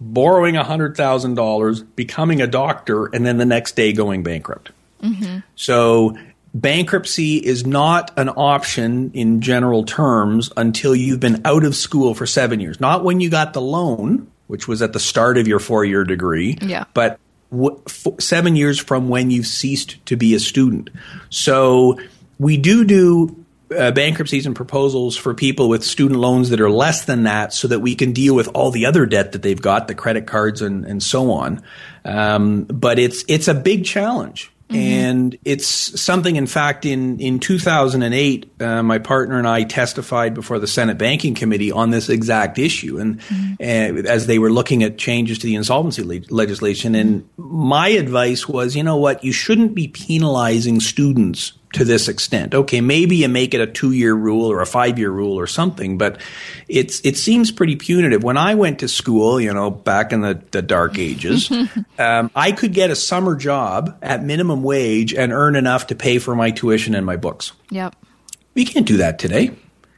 borrowing 0.00 0.54
$100,000, 0.54 1.86
becoming 1.96 2.40
a 2.42 2.46
doctor, 2.46 3.06
and 3.06 3.24
then 3.26 3.36
the 3.38 3.46
next 3.46 3.76
day 3.76 3.92
going 3.92 4.22
bankrupt. 4.22 4.70
Mm-hmm. 5.02 5.38
So 5.54 6.16
bankruptcy 6.54 7.36
is 7.36 7.66
not 7.66 8.12
an 8.18 8.28
option 8.30 9.10
in 9.14 9.40
general 9.40 9.84
terms 9.84 10.50
until 10.56 10.94
you've 10.96 11.20
been 11.20 11.42
out 11.44 11.64
of 11.64 11.74
school 11.74 12.14
for 12.14 12.26
seven 12.26 12.60
years. 12.60 12.80
Not 12.80 13.04
when 13.04 13.20
you 13.20 13.30
got 13.30 13.52
the 13.52 13.60
loan, 13.60 14.30
which 14.46 14.66
was 14.68 14.82
at 14.82 14.92
the 14.92 15.00
start 15.00 15.38
of 15.38 15.46
your 15.46 15.58
four 15.58 15.84
year 15.84 16.04
degree, 16.04 16.58
Yeah. 16.62 16.84
but 16.94 17.18
w- 17.50 17.80
f- 17.86 18.20
seven 18.20 18.56
years 18.56 18.78
from 18.78 19.08
when 19.08 19.30
you've 19.30 19.46
ceased 19.46 20.04
to 20.06 20.16
be 20.16 20.34
a 20.34 20.40
student. 20.40 20.90
So 21.30 21.98
we 22.38 22.56
do 22.56 22.84
do 22.84 23.44
uh, 23.76 23.90
bankruptcies 23.92 24.46
and 24.46 24.54
proposals 24.54 25.16
for 25.16 25.34
people 25.34 25.68
with 25.68 25.84
student 25.84 26.20
loans 26.20 26.50
that 26.50 26.60
are 26.60 26.70
less 26.70 27.04
than 27.04 27.24
that 27.24 27.52
so 27.52 27.68
that 27.68 27.80
we 27.80 27.94
can 27.94 28.12
deal 28.12 28.34
with 28.34 28.48
all 28.54 28.70
the 28.70 28.86
other 28.86 29.06
debt 29.06 29.32
that 29.32 29.42
they've 29.42 29.60
got, 29.60 29.88
the 29.88 29.94
credit 29.94 30.26
cards 30.26 30.62
and, 30.62 30.84
and 30.84 31.02
so 31.02 31.32
on. 31.32 31.62
Um, 32.04 32.64
but 32.64 32.98
it's, 32.98 33.24
it's 33.28 33.48
a 33.48 33.54
big 33.54 33.84
challenge. 33.84 34.52
And 34.68 35.38
it's 35.44 35.68
something, 36.00 36.34
in 36.34 36.48
fact, 36.48 36.84
in, 36.84 37.20
in 37.20 37.38
2008, 37.38 38.60
uh, 38.60 38.82
my 38.82 38.98
partner 38.98 39.38
and 39.38 39.46
I 39.46 39.62
testified 39.62 40.34
before 40.34 40.58
the 40.58 40.66
Senate 40.66 40.98
Banking 40.98 41.36
Committee 41.36 41.70
on 41.70 41.90
this 41.90 42.08
exact 42.08 42.58
issue. 42.58 42.98
And 42.98 43.20
uh, 43.60 44.08
as 44.08 44.26
they 44.26 44.40
were 44.40 44.50
looking 44.50 44.82
at 44.82 44.98
changes 44.98 45.38
to 45.38 45.46
the 45.46 45.54
insolvency 45.54 46.02
le- 46.02 46.26
legislation, 46.30 46.96
and 46.96 47.28
my 47.36 47.88
advice 47.88 48.48
was, 48.48 48.74
you 48.74 48.82
know 48.82 48.96
what, 48.96 49.22
you 49.22 49.30
shouldn't 49.30 49.74
be 49.74 49.86
penalizing 49.86 50.80
students 50.80 51.52
to 51.72 51.84
this 51.84 52.08
extent. 52.08 52.54
Okay, 52.54 52.80
maybe 52.80 53.16
you 53.16 53.28
make 53.28 53.54
it 53.54 53.60
a 53.60 53.66
two 53.66 53.92
year 53.92 54.14
rule 54.14 54.50
or 54.50 54.60
a 54.60 54.66
five 54.66 54.98
year 54.98 55.10
rule 55.10 55.38
or 55.38 55.46
something, 55.46 55.98
but 55.98 56.20
it's 56.68 57.00
it 57.04 57.16
seems 57.16 57.50
pretty 57.50 57.76
punitive. 57.76 58.22
When 58.22 58.36
I 58.36 58.54
went 58.54 58.80
to 58.80 58.88
school, 58.88 59.40
you 59.40 59.52
know, 59.52 59.70
back 59.70 60.12
in 60.12 60.20
the, 60.20 60.42
the 60.50 60.62
dark 60.62 60.98
ages, 60.98 61.50
um, 61.98 62.30
I 62.34 62.52
could 62.52 62.72
get 62.72 62.90
a 62.90 62.96
summer 62.96 63.34
job 63.34 63.98
at 64.02 64.22
minimum 64.22 64.62
wage 64.62 65.14
and 65.14 65.32
earn 65.32 65.56
enough 65.56 65.88
to 65.88 65.94
pay 65.94 66.18
for 66.18 66.34
my 66.34 66.50
tuition 66.50 66.94
and 66.94 67.04
my 67.04 67.16
books. 67.16 67.52
Yep. 67.70 67.96
We 68.54 68.64
can't 68.64 68.86
do 68.86 68.98
that 68.98 69.18
today. 69.18 69.50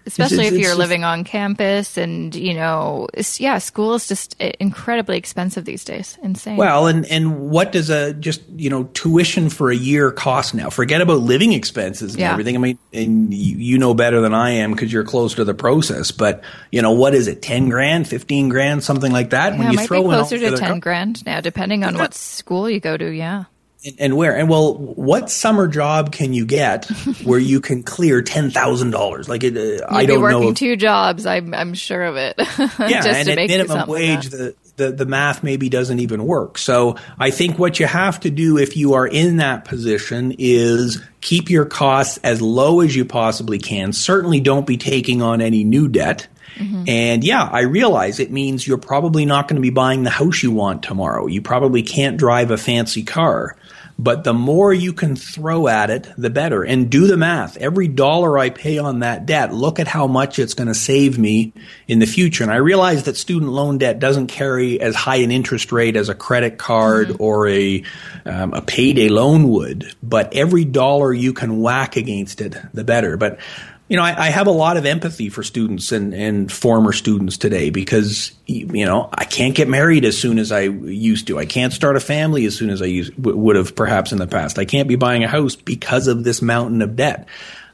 Especially 0.09 0.47
it's- 0.47 0.53
if 0.55 0.59
you're 0.59 0.71
it's- 0.73 0.79
living 0.79 1.05
on 1.05 1.23
campus 1.25 1.97
and, 1.97 2.35
you 2.35 2.55
know, 2.55 3.07
yeah, 3.38 3.59
school 3.59 3.94
is 3.94 4.09
just 4.09 4.35
incredibly 4.59 5.16
expensive 5.16 5.64
these 5.64 5.85
days. 5.85 6.18
Insane. 6.23 6.57
Well, 6.57 6.87
and 6.88 7.07
and 7.07 7.51
what 7.51 7.71
does 7.73 7.90
a 7.90 8.12
just 8.14 8.40
you 8.57 8.71
know 8.71 8.85
tuition 8.94 9.49
for 9.51 9.71
a 9.71 9.77
year 9.77 10.11
cost 10.11 10.55
now? 10.55 10.71
Forget 10.71 11.01
about 11.01 11.21
living 11.21 11.53
expenses 11.53 12.12
and 12.14 12.21
Yeah. 12.21 12.33
everything. 12.33 12.57
I 12.57 12.59
mean, 12.59 12.79
and 12.92 13.33
you, 13.33 13.57
you 13.57 13.79
know 13.79 13.94
better 13.94 14.21
than 14.21 14.35
I 14.35 14.51
am 14.51 14.73
because 14.73 14.92
you're 14.92 15.05
close 15.05 15.35
to 15.35 15.44
the 15.44 15.55
process. 15.55 16.11
But 16.11 16.42
you 16.73 16.83
know 16.83 16.92
what 16.92 17.14
is 17.14 17.29
it? 17.29 17.42
Ten 17.42 17.68
grand, 17.68 18.09
fifteen 18.09 18.49
grand, 18.49 18.83
something 18.83 19.12
like 19.12 19.31
that. 19.31 19.53
yeah, 19.53 19.59
when 19.59 19.71
you 19.71 19.77
might 19.77 19.87
throw 19.87 20.03
be 20.03 20.09
closer 20.09 20.38
to 20.38 20.57
10 20.57 20.68
co- 20.75 20.81
grand 20.81 21.25
now, 21.27 21.40
depending 21.40 21.85
on 21.85 21.97
what 21.97 22.14
school 22.14 22.68
you 22.68 22.81
go 22.81 22.97
to. 22.97 23.11
Yeah. 23.11 23.44
And, 23.85 23.95
and 23.99 24.17
where 24.17 24.37
and 24.37 24.49
well, 24.49 24.75
what 24.75 25.31
summer 25.31 25.69
job 25.69 26.11
can 26.12 26.33
you 26.33 26.45
get 26.47 26.87
where 27.25 27.38
you 27.38 27.61
can 27.61 27.83
clear 27.83 28.23
ten 28.23 28.51
thousand 28.51 28.91
dollars? 28.91 29.29
Like 29.29 29.45
it, 29.45 29.57
uh, 29.57 29.87
I 29.88 30.01
You'd 30.03 30.07
don't 30.09 30.17
be 30.19 30.23
working 30.23 30.41
know. 30.41 30.49
if- 30.51 30.57
two 30.57 30.77
jobs. 30.77 31.27
I'm, 31.27 31.55
I'm 31.55 31.75
sure 31.75 32.03
of 32.05 32.17
it. 32.17 32.35
yeah, 32.38 32.45
just 33.03 33.09
and 33.09 33.27
to 33.27 33.33
at 33.41 33.49
minimum 33.49 33.79
like 33.79 33.88
wage, 33.88 34.29
that. 34.31 34.57
the, 34.77 34.85
the 34.87 34.93
the 34.93 35.07
math 35.07 35.43
maybe 35.43 35.69
doesn't 35.69 36.01
even 36.01 36.25
work. 36.25 36.59
So 36.59 36.97
I 37.19 37.31
think 37.31 37.59
what 37.59 37.79
you 37.81 37.87
have 37.87 38.21
to 38.21 38.31
do 38.31 38.59
if 38.59 38.77
you 38.77 38.95
are 38.95 39.07
in 39.07 39.37
that 39.38 39.64
position 39.64 40.35
is 40.38 41.03
keep 41.21 41.49
your 41.51 41.64
costs 41.64 42.19
as 42.25 42.41
low 42.43 42.81
as 42.81 42.95
you 42.97 43.05
possibly 43.05 43.59
can. 43.59 43.93
Certainly, 43.93 44.41
don't 44.41 44.67
be 44.67 44.77
taking 44.77 45.23
on 45.23 45.41
any 45.41 45.62
new 45.64 45.88
debt. 45.88 46.27
Mm-hmm. 46.57 46.85
And 46.87 47.25
yeah, 47.25 47.45
I 47.45 47.61
realize 47.63 48.21
it 48.21 48.31
means 48.31 48.67
you're 48.67 48.79
probably 48.79 49.27
not 49.27 49.49
going 49.49 49.57
to 49.57 49.63
be 49.63 49.71
buying 49.71 50.03
the 50.03 50.11
house 50.11 50.43
you 50.43 50.51
want 50.51 50.83
tomorrow. 50.83 51.27
You 51.27 51.43
probably 51.43 51.83
can't 51.83 52.17
drive 52.17 52.51
a 52.51 52.59
fancy 52.59 53.03
car. 53.03 53.57
But 54.01 54.23
the 54.23 54.33
more 54.33 54.73
you 54.73 54.93
can 54.93 55.17
throw 55.17 55.67
at 55.67 55.91
it, 55.91 56.09
the 56.17 56.31
better. 56.31 56.63
And 56.63 56.89
do 56.89 57.09
the 57.09 57.17
math. 57.17 57.57
Every 57.57 57.89
dollar 57.89 58.39
I 58.39 58.51
pay 58.51 58.79
on 58.79 59.01
that 59.01 59.27
debt, 59.27 59.53
look 59.53 59.81
at 59.81 59.89
how 59.89 60.07
much 60.07 60.39
it's 60.39 60.55
going 60.55 60.69
to 60.69 60.75
save 60.75 61.19
me 61.19 61.53
in 61.89 61.99
the 61.99 62.07
future. 62.07 62.45
And 62.45 62.53
I 62.53 62.57
realize 62.57 63.05
that 63.05 63.17
student 63.17 63.51
loan 63.51 63.79
debt 63.79 63.99
doesn't 63.99 64.29
carry 64.29 64.81
as 64.81 64.95
high 64.95 65.17
an 65.17 65.33
interest 65.33 65.73
rate 65.73 65.97
as 65.97 66.09
a 66.09 66.15
credit 66.15 66.59
card 66.59 67.17
or 67.19 67.49
a, 67.49 67.83
um, 68.25 68.55
a 68.55 68.63
payday 68.63 69.09
loan 69.09 69.49
would. 69.49 69.93
But 70.01 70.33
every 70.33 70.65
dollar 70.65 71.13
you 71.13 71.33
can 71.33 71.61
whack 71.61 71.97
against 71.97 72.41
it, 72.41 72.57
the 72.73 72.85
better. 72.85 73.17
But 73.17 73.41
you 73.88 73.96
know, 73.96 74.03
I, 74.03 74.27
I 74.27 74.31
have 74.31 74.46
a 74.46 74.53
lot 74.53 74.77
of 74.77 74.85
empathy 74.85 75.31
for 75.31 75.42
students 75.42 75.92
and, 75.92 76.12
and 76.12 76.53
former 76.53 76.92
students 76.92 77.38
today 77.38 77.70
because, 77.70 78.33
you 78.46 78.85
know, 78.85 79.09
I 79.12 79.24
can't 79.24 79.55
get 79.55 79.66
married 79.66 80.05
as 80.05 80.18
soon 80.18 80.38
as 80.38 80.53
I 80.53 80.61
used 80.61 81.27
to. 81.29 81.38
I 81.38 81.46
can't 81.46 81.72
start 81.72 81.96
a 81.96 82.01
family 82.01 82.44
as 82.44 82.55
soon 82.55 82.68
as 82.68 82.83
I 82.83 82.87
used, 82.87 83.16
w- 83.16 83.37
would 83.37 83.57
have 83.57 83.74
perhaps 83.74 84.12
in 84.12 84.18
the 84.18 84.27
past. 84.27 84.59
I 84.59 84.66
can't 84.66 84.88
be 84.88 84.96
buying 84.96 85.24
a 85.24 85.29
house 85.29 85.57
because 85.57 86.07
of 86.07 86.22
this 86.22 86.42
mountain 86.42 86.83
of 86.83 86.96
debt. 86.96 87.29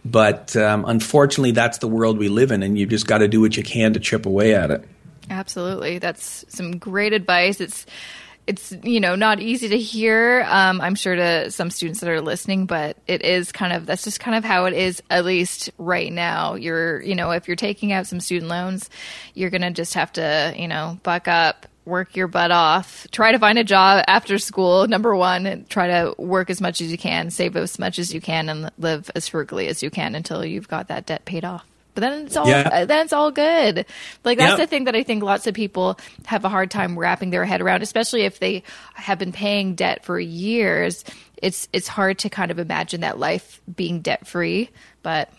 But 0.05 0.55
um, 0.55 0.85
unfortunately, 0.85 1.53
that's 1.53 1.79
the 1.79 1.89
world 1.89 2.19
we 2.19 2.29
live 2.29 2.53
in, 2.53 2.63
and 2.63 2.79
you've 2.79 2.91
just 2.91 3.07
got 3.07 3.19
to 3.19 3.29
do 3.29 3.41
what 3.41 3.57
you 3.57 3.63
can 3.63 3.95
to 3.95 4.01
chip 4.01 4.27
away 4.27 4.55
at 4.55 4.71
it. 4.71 4.87
Absolutely. 5.31 5.99
That's 5.99 6.45
some 6.49 6.79
great 6.79 7.15
advice. 7.15 7.61
It's 7.61 7.87
it's 8.47 8.75
you 8.83 9.01
know 9.01 9.15
not 9.15 9.41
easy 9.41 9.69
to 9.69 9.79
hear 9.79 10.45
um, 10.49 10.81
i'm 10.81 10.95
sure 10.95 11.17
to 11.17 11.51
some 11.51 11.71
students 11.71 12.01
that 12.01 12.11
are 12.11 12.21
listening 12.21 12.67
but 12.67 12.97
it 13.07 13.25
is 13.25 13.53
kind 13.53 13.73
of 13.73 13.87
that's 13.87 14.05
just 14.05 14.21
kind 14.21 14.37
of 14.37 14.45
how 14.45 14.67
it 14.67 14.75
is 14.75 15.03
at 15.11 15.25
least 15.25 15.71
right 15.79 16.13
now. 16.13 16.55
You're 16.55 17.03
you 17.03 17.15
know 17.15 17.31
if 17.31 17.49
you're 17.49 17.57
taking 17.57 17.93
out 17.93 18.07
some 18.07 18.21
student 18.21 18.51
loans 18.51 18.91
you're 19.35 19.51
gonna 19.51 19.71
just 19.71 19.95
have 19.95 20.13
to 20.15 20.55
you 20.57 20.69
know 20.69 20.99
buck 21.03 21.29
up 21.29 21.67
work 21.85 22.17
your 22.17 22.29
butt 22.29 22.51
off 22.51 23.07
try 23.11 23.33
to 23.33 23.39
find 23.39 23.59
a 23.59 23.65
job 23.65 24.03
after 24.09 24.39
school 24.39 24.89
number 24.89 25.15
one 25.15 25.67
try 25.69 25.87
to 25.89 26.15
work 26.17 26.49
as 26.49 26.61
much 26.61 26.81
as 26.81 26.91
you 26.91 26.97
can 26.97 27.31
save 27.31 27.57
as 27.57 27.79
much 27.79 27.99
as 27.99 28.15
you 28.15 28.21
can 28.21 28.49
and 28.49 28.71
live 28.79 29.11
as 29.15 29.29
frugally 29.29 29.69
as 29.69 29.83
you 29.83 29.91
can 29.91 30.15
until 30.15 30.45
you've 30.45 30.69
got 30.69 30.89
that 30.89 31.05
debt 31.05 31.25
paid 31.27 31.45
off 31.45 31.67
but 31.95 32.01
then 32.01 32.27
it's 32.27 32.37
all 32.37 32.49
Yeah. 32.49 32.69
uh, 32.73 32.85
then 32.85 33.05
it's 33.05 33.13
all 33.13 33.31
good. 33.31 33.87
Like 34.25 34.39
that's 34.39 34.53
Yeah. 34.59 34.65
the 34.65 34.67
thing 34.67 34.85
that 34.85 34.95
I 34.97 35.03
think 35.03 35.23
lots 35.23 35.47
of 35.47 35.55
people 35.55 35.99
have 36.27 36.45
a 36.45 36.49
hard 36.49 36.71
time 36.71 36.99
wrapping 36.99 37.31
their 37.31 37.45
head 37.45 37.61
around, 37.61 37.83
especially 37.83 38.23
if 38.23 38.39
they 38.39 38.63
have 38.95 39.19
been 39.19 39.33
paying 39.33 39.75
debt 39.75 40.05
for 40.05 40.19
years. 40.19 41.05
It's 41.43 41.69
it's 41.73 41.89
hard 41.89 42.19
to 42.21 42.29
kind 42.31 42.51
of 42.51 42.59
imagine 42.59 43.01
that 43.03 43.19
life 43.19 43.61
being 43.75 44.01
debt 44.01 44.27
free, 44.27 44.71
but 45.03 45.31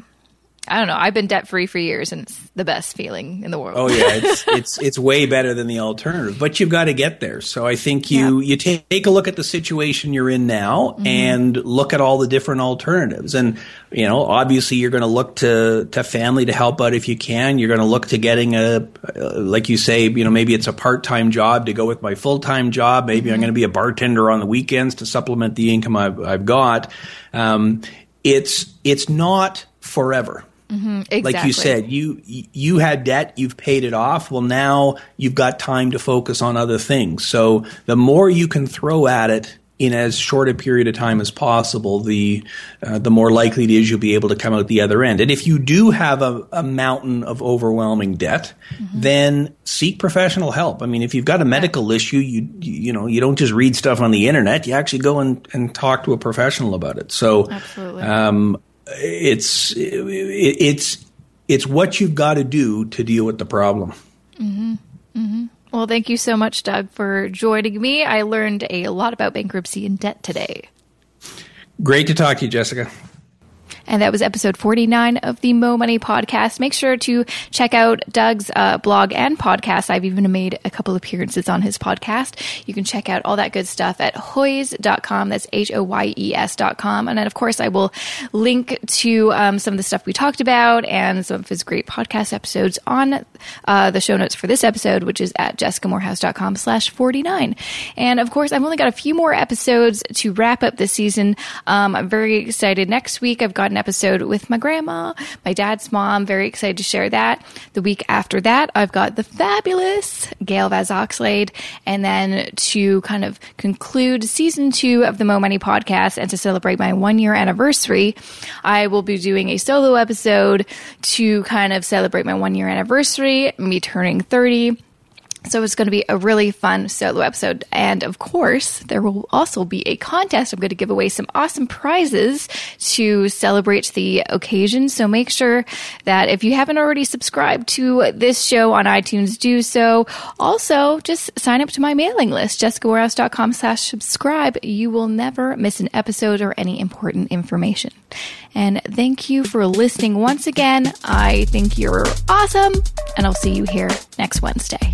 I 0.67 0.77
don't 0.77 0.87
know. 0.87 0.95
I've 0.97 1.13
been 1.13 1.27
debt 1.27 1.47
free 1.47 1.67
for 1.67 1.77
years, 1.77 2.11
and 2.11 2.23
it's 2.23 2.39
the 2.55 2.65
best 2.65 2.95
feeling 2.95 3.43
in 3.43 3.51
the 3.51 3.59
world. 3.59 3.77
Oh 3.77 3.87
yeah, 3.87 4.05
it's 4.13 4.47
it's 4.47 4.77
it's 4.79 4.99
way 4.99 5.25
better 5.25 5.53
than 5.53 5.67
the 5.67 5.79
alternative, 5.79 6.39
but 6.39 6.59
you've 6.59 6.69
got 6.69 6.85
to 6.85 6.93
get 6.93 7.19
there. 7.19 7.41
So 7.41 7.67
I 7.67 7.75
think 7.75 8.09
you 8.09 8.39
you 8.39 8.57
take, 8.57 8.89
take 8.89 9.05
a 9.05 9.11
look 9.11 9.27
at 9.27 9.35
the 9.35 9.43
situation 9.43 10.13
you're 10.13 10.29
in 10.29 10.47
now 10.47 10.97
and 11.05 11.55
look 11.55 11.93
at 11.93 12.01
all 12.01 12.17
the 12.17 12.27
different 12.27 12.61
alternatives. 12.61 13.35
And 13.35 13.59
you 13.91 14.07
know, 14.07 14.25
obviously, 14.25 14.77
you're 14.77 14.89
going 14.89 15.01
to 15.01 15.07
look 15.07 15.35
to 15.37 15.85
to 15.91 16.03
family 16.03 16.45
to 16.45 16.53
help 16.53 16.81
out 16.81 16.93
if 16.93 17.07
you 17.07 17.17
can. 17.17 17.59
You're 17.59 17.69
going 17.69 17.79
to 17.79 17.85
look 17.85 18.07
to 18.07 18.17
getting 18.17 18.55
a 18.55 18.87
uh, 19.15 19.39
like 19.39 19.69
you 19.69 19.77
say, 19.77 20.07
you 20.07 20.23
know, 20.23 20.31
maybe 20.31 20.53
it's 20.53 20.67
a 20.67 20.73
part 20.73 21.03
time 21.03 21.31
job 21.31 21.67
to 21.67 21.73
go 21.73 21.85
with 21.85 22.01
my 22.01 22.15
full 22.15 22.39
time 22.39 22.71
job. 22.71 23.05
Maybe 23.05 23.31
I'm 23.31 23.39
going 23.39 23.49
to 23.49 23.53
be 23.53 23.63
a 23.63 23.69
bartender 23.69 24.31
on 24.31 24.39
the 24.39 24.45
weekends 24.47 24.95
to 24.95 25.05
supplement 25.05 25.55
the 25.55 25.73
income 25.73 25.95
I've, 25.95 26.19
I've 26.19 26.45
got. 26.45 26.91
Um, 27.33 27.81
it's 28.23 28.73
it's 28.83 29.07
not 29.07 29.65
forever 29.79 30.43
exactly. 31.09 31.21
like 31.21 31.45
you 31.45 31.53
said 31.53 31.91
you 31.91 32.21
you 32.25 32.77
had 32.77 33.03
debt 33.03 33.33
you've 33.37 33.57
paid 33.57 33.83
it 33.83 33.93
off. 33.93 34.31
Well 34.31 34.41
now 34.41 34.97
you've 35.17 35.35
got 35.35 35.59
time 35.59 35.91
to 35.91 35.99
focus 35.99 36.41
on 36.41 36.57
other 36.57 36.77
things. 36.77 37.25
So 37.25 37.65
the 37.85 37.95
more 37.95 38.29
you 38.29 38.47
can 38.47 38.67
throw 38.67 39.07
at 39.07 39.29
it 39.29 39.57
in 39.77 39.93
as 39.93 40.17
short 40.17 40.47
a 40.47 40.53
period 40.53 40.87
of 40.87 40.95
time 40.95 41.19
as 41.19 41.31
possible 41.31 41.99
the 41.99 42.41
uh, 42.81 42.97
the 42.97 43.11
more 43.11 43.29
likely 43.29 43.65
it 43.65 43.69
is 43.69 43.89
you'll 43.89 43.99
be 43.99 44.15
able 44.15 44.29
to 44.29 44.35
come 44.35 44.53
out 44.53 44.67
the 44.67 44.81
other 44.81 45.03
end. 45.03 45.19
And 45.19 45.29
if 45.29 45.45
you 45.45 45.59
do 45.59 45.91
have 45.91 46.21
a, 46.21 46.47
a 46.53 46.63
mountain 46.63 47.23
of 47.23 47.41
overwhelming 47.41 48.15
debt 48.15 48.53
then 48.93 49.53
seek 49.65 49.99
professional 49.99 50.51
help. 50.51 50.81
I 50.81 50.85
mean 50.85 51.01
if 51.01 51.13
you've 51.13 51.25
got 51.25 51.41
a 51.41 51.45
medical 51.45 51.91
issue 51.91 52.17
you 52.17 52.47
you 52.61 52.93
know 52.93 53.07
you 53.07 53.19
don't 53.19 53.37
just 53.37 53.51
read 53.51 53.75
stuff 53.75 53.99
on 53.99 54.11
the 54.11 54.27
internet. 54.29 54.65
You 54.65 54.73
actually 54.73 54.99
go 54.99 55.19
and, 55.19 55.45
and 55.51 55.75
talk 55.75 56.05
to 56.05 56.13
a 56.13 56.17
professional 56.17 56.73
about 56.73 56.97
it. 56.97 57.11
So 57.11 57.49
Absolutely. 57.49 58.03
um, 58.03 58.61
it's 58.87 59.73
it's 59.75 61.05
it's 61.47 61.67
what 61.67 61.99
you've 61.99 62.15
got 62.15 62.35
to 62.35 62.43
do 62.43 62.85
to 62.85 63.03
deal 63.03 63.25
with 63.25 63.37
the 63.37 63.45
problem. 63.45 63.93
Well, 64.39 65.49
Well, 65.71 65.87
thank 65.87 66.09
you 66.09 66.17
so 66.17 66.37
much, 66.37 66.63
Doug, 66.63 66.89
for 66.91 67.29
joining 67.29 67.81
me. 67.81 68.03
I 68.03 68.21
learned 68.21 68.65
a 68.69 68.87
lot 68.89 69.13
about 69.13 69.33
bankruptcy 69.33 69.85
and 69.85 69.99
debt 69.99 70.23
today. 70.23 70.69
Great 71.83 72.07
to 72.07 72.13
talk 72.13 72.37
to 72.37 72.45
you, 72.45 72.51
Jessica. 72.51 72.89
And 73.87 74.01
that 74.01 74.11
was 74.11 74.21
episode 74.21 74.57
49 74.57 75.17
of 75.17 75.41
the 75.41 75.53
Mo 75.53 75.77
Money 75.77 75.99
podcast. 75.99 76.59
Make 76.59 76.73
sure 76.73 76.97
to 76.97 77.25
check 77.51 77.73
out 77.73 78.01
Doug's 78.09 78.51
uh, 78.55 78.77
blog 78.79 79.13
and 79.13 79.37
podcast. 79.37 79.89
I've 79.89 80.05
even 80.05 80.31
made 80.31 80.59
a 80.65 80.69
couple 80.69 80.95
appearances 80.95 81.49
on 81.49 81.61
his 81.61 81.77
podcast. 81.77 82.65
You 82.67 82.73
can 82.73 82.83
check 82.83 83.09
out 83.09 83.21
all 83.25 83.35
that 83.35 83.53
good 83.53 83.67
stuff 83.67 84.01
at 84.01 84.15
hoyes.com. 84.15 85.29
That's 85.29 85.47
H 85.53 85.71
O 85.71 85.83
Y 85.83 86.13
E 86.17 86.33
S.com. 86.35 87.07
And 87.07 87.17
then, 87.17 87.27
of 87.27 87.33
course, 87.33 87.59
I 87.59 87.67
will 87.67 87.93
link 88.31 88.79
to 88.87 89.31
um, 89.33 89.59
some 89.59 89.73
of 89.73 89.77
the 89.77 89.83
stuff 89.83 90.05
we 90.05 90.13
talked 90.13 90.41
about 90.41 90.85
and 90.85 91.25
some 91.25 91.41
of 91.41 91.47
his 91.49 91.63
great 91.63 91.87
podcast 91.87 92.33
episodes 92.33 92.79
on 92.87 93.25
uh, 93.65 93.91
the 93.91 94.01
show 94.01 94.17
notes 94.17 94.35
for 94.35 94.47
this 94.47 94.63
episode, 94.63 95.03
which 95.03 95.21
is 95.21 95.33
at 95.37 95.57
jessicamoorhouse.com 95.57 96.55
slash 96.55 96.89
49. 96.89 97.55
And 97.97 98.19
of 98.19 98.31
course, 98.31 98.51
I've 98.51 98.63
only 98.63 98.77
got 98.77 98.87
a 98.87 98.91
few 98.91 99.13
more 99.13 99.33
episodes 99.33 100.03
to 100.15 100.33
wrap 100.33 100.63
up 100.63 100.77
this 100.77 100.91
season. 100.91 101.35
Um, 101.67 101.95
I'm 101.95 102.09
very 102.09 102.37
excited. 102.37 102.89
Next 102.89 103.21
week, 103.21 103.41
I've 103.41 103.53
got 103.53 103.71
an 103.75 103.77
episode 103.77 104.21
with 104.21 104.49
my 104.49 104.57
grandma, 104.57 105.13
my 105.43 105.51
dad's 105.51 105.91
mom. 105.91 106.25
Very 106.25 106.47
excited 106.47 106.77
to 106.77 106.83
share 106.83 107.09
that. 107.09 107.45
The 107.73 107.81
week 107.81 108.05
after 108.07 108.39
that, 108.39 108.71
I've 108.73 108.93
got 108.93 109.17
the 109.17 109.23
fabulous 109.23 110.29
Gail 110.43 110.69
Vaz 110.69 110.89
Oxlade. 110.89 111.49
And 111.85 112.05
then 112.05 112.51
to 112.55 113.01
kind 113.01 113.25
of 113.25 113.37
conclude 113.57 114.23
season 114.23 114.71
two 114.71 115.03
of 115.03 115.17
the 115.17 115.25
Mo 115.25 115.41
Money 115.41 115.59
podcast 115.59 116.17
and 116.17 116.29
to 116.29 116.37
celebrate 116.37 116.79
my 116.79 116.93
one 116.93 117.19
year 117.19 117.33
anniversary, 117.33 118.15
I 118.63 118.87
will 118.87 119.01
be 119.01 119.17
doing 119.17 119.49
a 119.49 119.57
solo 119.57 119.95
episode 119.95 120.65
to 121.01 121.43
kind 121.43 121.73
of 121.73 121.83
celebrate 121.83 122.25
my 122.25 122.35
one 122.35 122.55
year 122.55 122.69
anniversary, 122.69 123.51
me 123.57 123.81
turning 123.81 124.21
30 124.21 124.81
so 125.47 125.63
it's 125.63 125.75
going 125.75 125.85
to 125.85 125.91
be 125.91 126.05
a 126.09 126.17
really 126.17 126.51
fun 126.51 126.89
solo 126.89 127.21
episode. 127.21 127.63
And 127.71 128.03
of 128.03 128.19
course, 128.19 128.79
there 128.79 129.01
will 129.01 129.27
also 129.31 129.65
be 129.65 129.87
a 129.87 129.95
contest. 129.97 130.53
I'm 130.53 130.59
going 130.59 130.69
to 130.69 130.75
give 130.75 130.89
away 130.89 131.09
some 131.09 131.27
awesome 131.35 131.67
prizes 131.67 132.47
to 132.93 133.29
celebrate 133.29 133.91
the 133.93 134.23
occasion. 134.29 134.89
So 134.89 135.07
make 135.07 135.29
sure 135.29 135.65
that 136.05 136.29
if 136.29 136.43
you 136.43 136.53
haven't 136.53 136.77
already 136.77 137.03
subscribed 137.03 137.67
to 137.69 138.11
this 138.13 138.43
show 138.43 138.73
on 138.73 138.85
iTunes, 138.85 139.37
do 139.37 139.61
so. 139.61 140.07
Also, 140.39 140.99
just 141.01 141.37
sign 141.39 141.61
up 141.61 141.69
to 141.69 141.81
my 141.81 141.93
mailing 141.93 142.31
list, 142.31 142.61
jessicamoorhouse.com 142.61 143.53
slash 143.53 143.81
subscribe. 143.81 144.57
You 144.63 144.89
will 144.89 145.07
never 145.07 145.55
miss 145.57 145.79
an 145.79 145.89
episode 145.93 146.41
or 146.41 146.53
any 146.57 146.79
important 146.79 147.31
information. 147.31 147.91
And 148.53 148.81
thank 148.83 149.29
you 149.29 149.43
for 149.43 149.67
listening 149.67 150.15
once 150.15 150.47
again. 150.47 150.93
I 151.03 151.45
think 151.45 151.77
you're 151.77 152.05
awesome. 152.29 152.73
And 153.17 153.25
I'll 153.25 153.33
see 153.33 153.53
you 153.53 153.65
here 153.65 153.89
next 154.17 154.41
Wednesday. 154.41 154.93